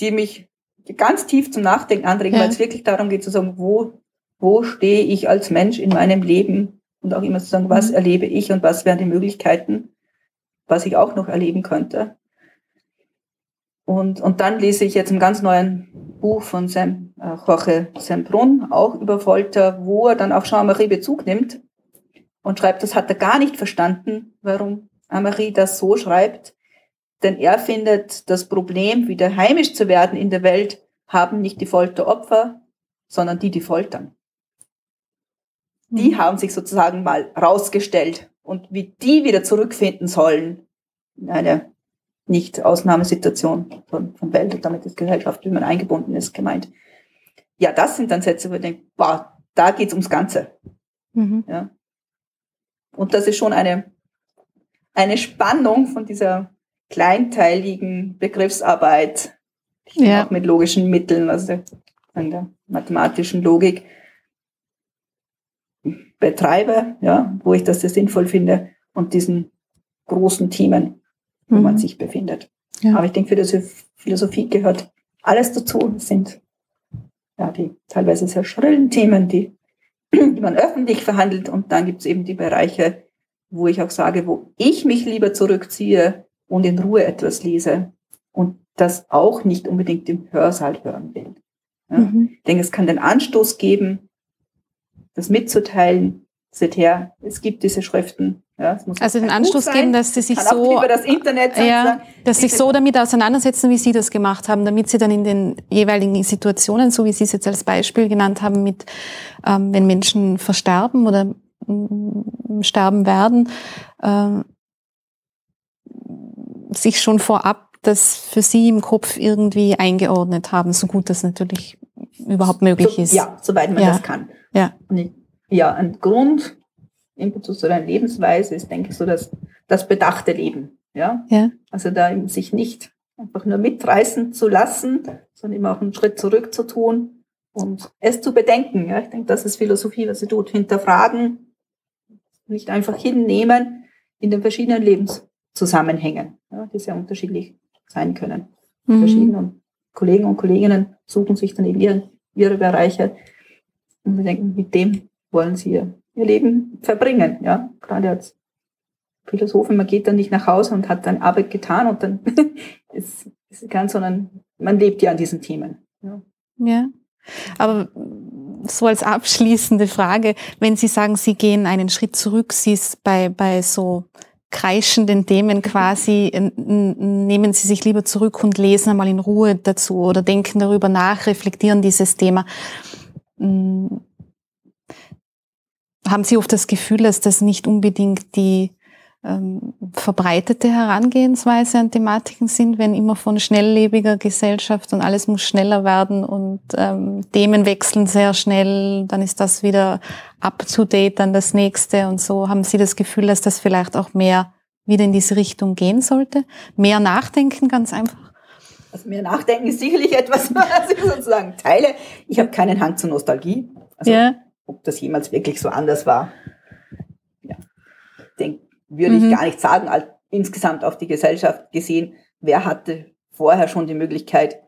[0.00, 0.48] die mich
[0.96, 2.42] ganz tief zum Nachdenken anregen, ja.
[2.42, 4.00] weil es wirklich darum geht zu sagen, wo,
[4.38, 7.96] wo stehe ich als Mensch in meinem Leben und auch immer zu sagen, was mhm.
[7.96, 9.94] erlebe ich und was wären die Möglichkeiten,
[10.66, 12.16] was ich auch noch erleben könnte.
[13.86, 15.88] Und, und dann lese ich jetzt ein ganz neuen
[16.20, 21.26] Buch von Sam, äh, Jorge Sembrun, auch über Folter, wo er dann auf Jean-Marie Bezug
[21.26, 21.60] nimmt
[22.42, 26.54] und schreibt, das hat er gar nicht verstanden, warum Marie das so schreibt,
[27.22, 31.66] denn er findet, das Problem, wieder heimisch zu werden in der Welt, haben nicht die
[31.66, 32.60] Folteropfer,
[33.06, 34.14] sondern die, die foltern.
[35.88, 36.18] Die mhm.
[36.18, 40.66] haben sich sozusagen mal rausgestellt und wie die wieder zurückfinden sollen
[41.16, 41.72] in eine
[42.26, 46.72] nicht Ausnahmesituation von, von Welt und damit ist Gesellschaft, wie man eingebunden ist, gemeint.
[47.58, 50.58] Ja, das sind dann Sätze, wo ich denke, boah, da geht's ums Ganze.
[51.12, 51.44] Mhm.
[51.46, 51.70] Ja.
[52.96, 53.92] Und das ist schon eine,
[54.94, 56.53] eine Spannung von dieser
[56.90, 59.38] kleinteiligen Begriffsarbeit,
[59.94, 60.24] die ja.
[60.24, 61.64] auch mit logischen Mitteln, also der,
[62.14, 63.84] der mathematischen Logik
[66.18, 69.50] betreibe, ja, wo ich das sehr sinnvoll finde und diesen
[70.06, 71.02] großen Themen,
[71.48, 71.62] wo mhm.
[71.62, 72.50] man sich befindet.
[72.80, 72.96] Ja.
[72.96, 73.64] Aber ich denke, für die
[73.94, 74.90] Philosophie gehört
[75.22, 75.78] alles dazu.
[75.78, 76.40] Das sind
[77.38, 79.56] ja die teilweise sehr schrillen Themen, die,
[80.14, 81.48] die man öffentlich verhandelt.
[81.48, 83.04] Und dann gibt es eben die Bereiche,
[83.50, 87.92] wo ich auch sage, wo ich mich lieber zurückziehe und in Ruhe etwas lese
[88.32, 91.34] und das auch nicht unbedingt im Hörsaal hören will.
[91.90, 91.98] Ja?
[91.98, 92.30] Mhm.
[92.32, 94.08] Ich denke, es kann den Anstoß geben,
[95.14, 96.20] das mitzuteilen.
[96.50, 98.44] Seht her, es gibt diese Schriften.
[98.56, 102.54] Ja, also den Anstoß geben, dass sie sich so über das Internet ja, dass sich
[102.54, 106.92] so damit auseinandersetzen, wie Sie das gemacht haben, damit Sie dann in den jeweiligen Situationen,
[106.92, 108.86] so wie Sie es jetzt als Beispiel genannt haben, mit
[109.44, 111.34] ähm, wenn Menschen versterben oder
[111.68, 112.24] ähm,
[112.60, 113.48] sterben werden,
[114.00, 114.44] äh,
[116.78, 121.78] sich schon vorab das für Sie im Kopf irgendwie eingeordnet haben, so gut das natürlich
[122.18, 123.12] überhaupt möglich so, ist.
[123.12, 123.90] Ja, soweit man ja.
[123.90, 124.30] das kann.
[124.52, 124.74] Ja.
[125.48, 126.56] ja, ein Grund,
[127.16, 129.30] Impetus oder eine Lebensweise ist, denke ich, so das,
[129.66, 130.78] das bedachte Leben.
[130.94, 131.24] Ja?
[131.28, 131.50] ja.
[131.70, 135.02] Also da sich nicht einfach nur mitreißen zu lassen,
[135.34, 138.88] sondern immer auch einen Schritt zurück zu tun und es zu bedenken.
[138.88, 139.00] Ja?
[139.00, 140.50] Ich denke, das ist Philosophie, was sie tut.
[140.50, 141.54] Hinterfragen,
[142.46, 143.84] nicht einfach hinnehmen
[144.18, 147.54] in den verschiedenen Lebens Zusammenhängen, ja, die sehr unterschiedlich
[147.88, 148.48] sein können.
[148.86, 148.98] Mhm.
[148.98, 149.54] Verschiedene
[149.92, 153.16] Kollegen und Kolleginnen suchen sich dann eben ihre, ihre Bereiche
[154.04, 157.38] und wir denken, mit dem wollen sie ihr, ihr Leben verbringen.
[157.42, 158.36] Ja, gerade als
[159.26, 162.20] Philosophin, man geht dann nicht nach Hause und hat dann Arbeit getan und dann
[162.92, 165.78] ist, ist ganz, sondern man lebt ja an diesen Themen.
[166.02, 166.20] Ja.
[166.58, 166.88] ja.
[167.58, 167.88] Aber
[168.68, 173.30] so als abschließende Frage, wenn Sie sagen, Sie gehen einen Schritt zurück, Sie ist bei,
[173.30, 174.04] bei so
[174.54, 180.22] kreischenden Themen quasi, nehmen Sie sich lieber zurück und lesen einmal in Ruhe dazu oder
[180.22, 182.46] denken darüber nach, reflektieren dieses Thema.
[183.38, 184.00] Hm.
[186.06, 188.70] Haben Sie oft das Gefühl, dass das nicht unbedingt die
[189.24, 195.82] ähm, verbreitete Herangehensweise an Thematiken sind, wenn immer von schnelllebiger Gesellschaft und alles muss schneller
[195.84, 200.00] werden und ähm, Themen wechseln sehr schnell, dann ist das wieder
[200.40, 202.48] up to date, dann das nächste und so.
[202.48, 204.52] Haben Sie das Gefühl, dass das vielleicht auch mehr
[204.84, 206.44] wieder in diese Richtung gehen sollte?
[206.76, 208.32] Mehr nachdenken, ganz einfach?
[208.92, 211.88] Also mehr nachdenken ist sicherlich etwas, was ich sozusagen teile.
[212.28, 213.68] Ich habe keinen Hang zur Nostalgie.
[213.96, 214.34] Also, yeah.
[214.66, 216.32] ob das jemals wirklich so anders war.
[218.96, 219.24] Würde mhm.
[219.24, 219.88] ich gar nicht sagen,
[220.30, 224.62] insgesamt auf die Gesellschaft gesehen, wer hatte vorher schon die Möglichkeit,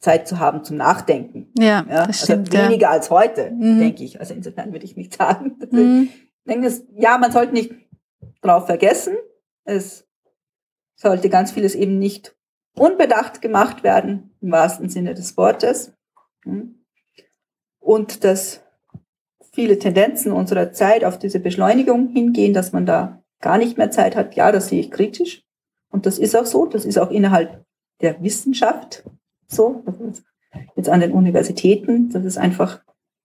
[0.00, 1.50] Zeit zu haben zum Nachdenken.
[1.58, 2.52] Ja, ja das also stimmt.
[2.52, 2.90] Weniger ja.
[2.90, 3.78] als heute, mhm.
[3.78, 4.20] denke ich.
[4.20, 5.56] Also insofern würde ich nicht sagen.
[5.70, 6.08] Mhm.
[6.12, 7.72] Ich denke, es, ja, man sollte nicht
[8.42, 9.16] drauf vergessen.
[9.64, 10.06] Es
[10.94, 12.36] sollte ganz vieles eben nicht
[12.76, 15.92] unbedacht gemacht werden, im wahrsten Sinne des Wortes.
[16.44, 16.84] Hm.
[17.78, 18.62] Und dass
[19.52, 24.16] viele Tendenzen unserer Zeit auf diese Beschleunigung hingehen, dass man da gar nicht mehr Zeit
[24.16, 25.44] hat, ja, das sehe ich kritisch.
[25.90, 27.62] Und das ist auch so, das ist auch innerhalb
[28.00, 29.04] der Wissenschaft
[29.46, 29.84] so,
[30.76, 32.80] jetzt an den Universitäten, dass es einfach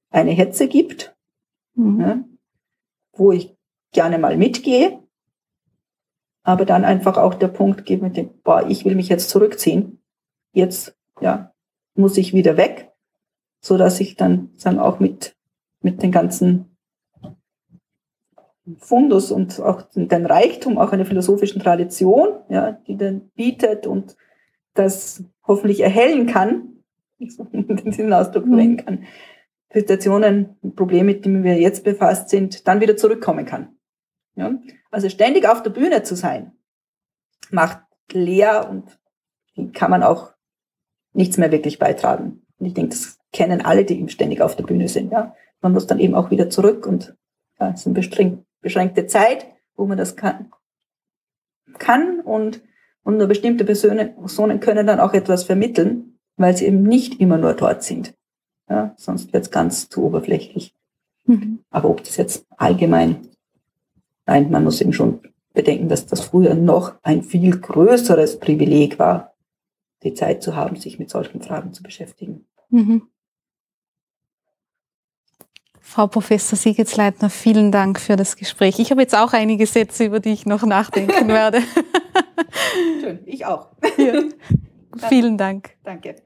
[0.10, 1.16] eine Hetze gibt,
[1.74, 2.02] mhm.
[2.02, 2.24] ja,
[3.14, 3.56] wo ich
[3.94, 5.00] gerne mal mitgehe,
[6.44, 10.02] aber dann einfach auch der Punkt geht mit dem, boah, ich will mich jetzt zurückziehen,
[10.52, 11.54] jetzt ja,
[11.96, 12.92] muss ich wieder weg,
[13.62, 15.36] so dass ich dann sagen auch mit
[15.82, 16.69] mit den ganzen
[18.78, 24.16] Fundus und auch den Reichtum auch einer philosophischen Tradition, ja, die dann bietet und
[24.74, 26.84] das hoffentlich erhellen kann,
[27.20, 28.50] diesen Ausdruck mhm.
[28.50, 29.06] verwenden kann,
[29.72, 33.78] Situationen, Probleme, mit denen wir jetzt befasst sind, dann wieder zurückkommen kann.
[34.36, 34.60] Ja?
[34.90, 36.54] Also ständig auf der Bühne zu sein,
[37.52, 37.80] macht
[38.12, 40.34] leer und kann man auch
[41.14, 42.46] nichts mehr wirklich beitragen.
[42.58, 45.12] Und ich denke, das kennen alle, die eben ständig auf der Bühne sind.
[45.12, 45.36] Ja?
[45.62, 47.16] Man muss dann eben auch wieder zurück und
[47.60, 47.94] ja, es ist ein
[48.62, 49.46] beschränkte Zeit,
[49.76, 50.52] wo man das kann,
[51.78, 52.62] kann und,
[53.04, 57.54] und nur bestimmte Personen können dann auch etwas vermitteln, weil sie eben nicht immer nur
[57.54, 58.14] dort sind.
[58.70, 60.76] Ja, sonst wird es ganz zu oberflächlich.
[61.26, 61.60] Mhm.
[61.70, 63.28] Aber ob das jetzt allgemein,
[64.26, 65.22] nein, man muss eben schon
[65.54, 69.34] bedenken, dass das früher noch ein viel größeres Privileg war,
[70.04, 72.46] die Zeit zu haben, sich mit solchen Fragen zu beschäftigen.
[72.70, 73.08] Mhm.
[75.90, 78.78] Frau Professor Siegetsleitner, vielen Dank für das Gespräch.
[78.78, 81.64] Ich habe jetzt auch einige Sätze, über die ich noch nachdenken werde.
[83.02, 83.70] Schön, ich auch.
[83.98, 84.22] Ja.
[85.10, 85.72] Vielen Dank.
[85.84, 86.18] Danke.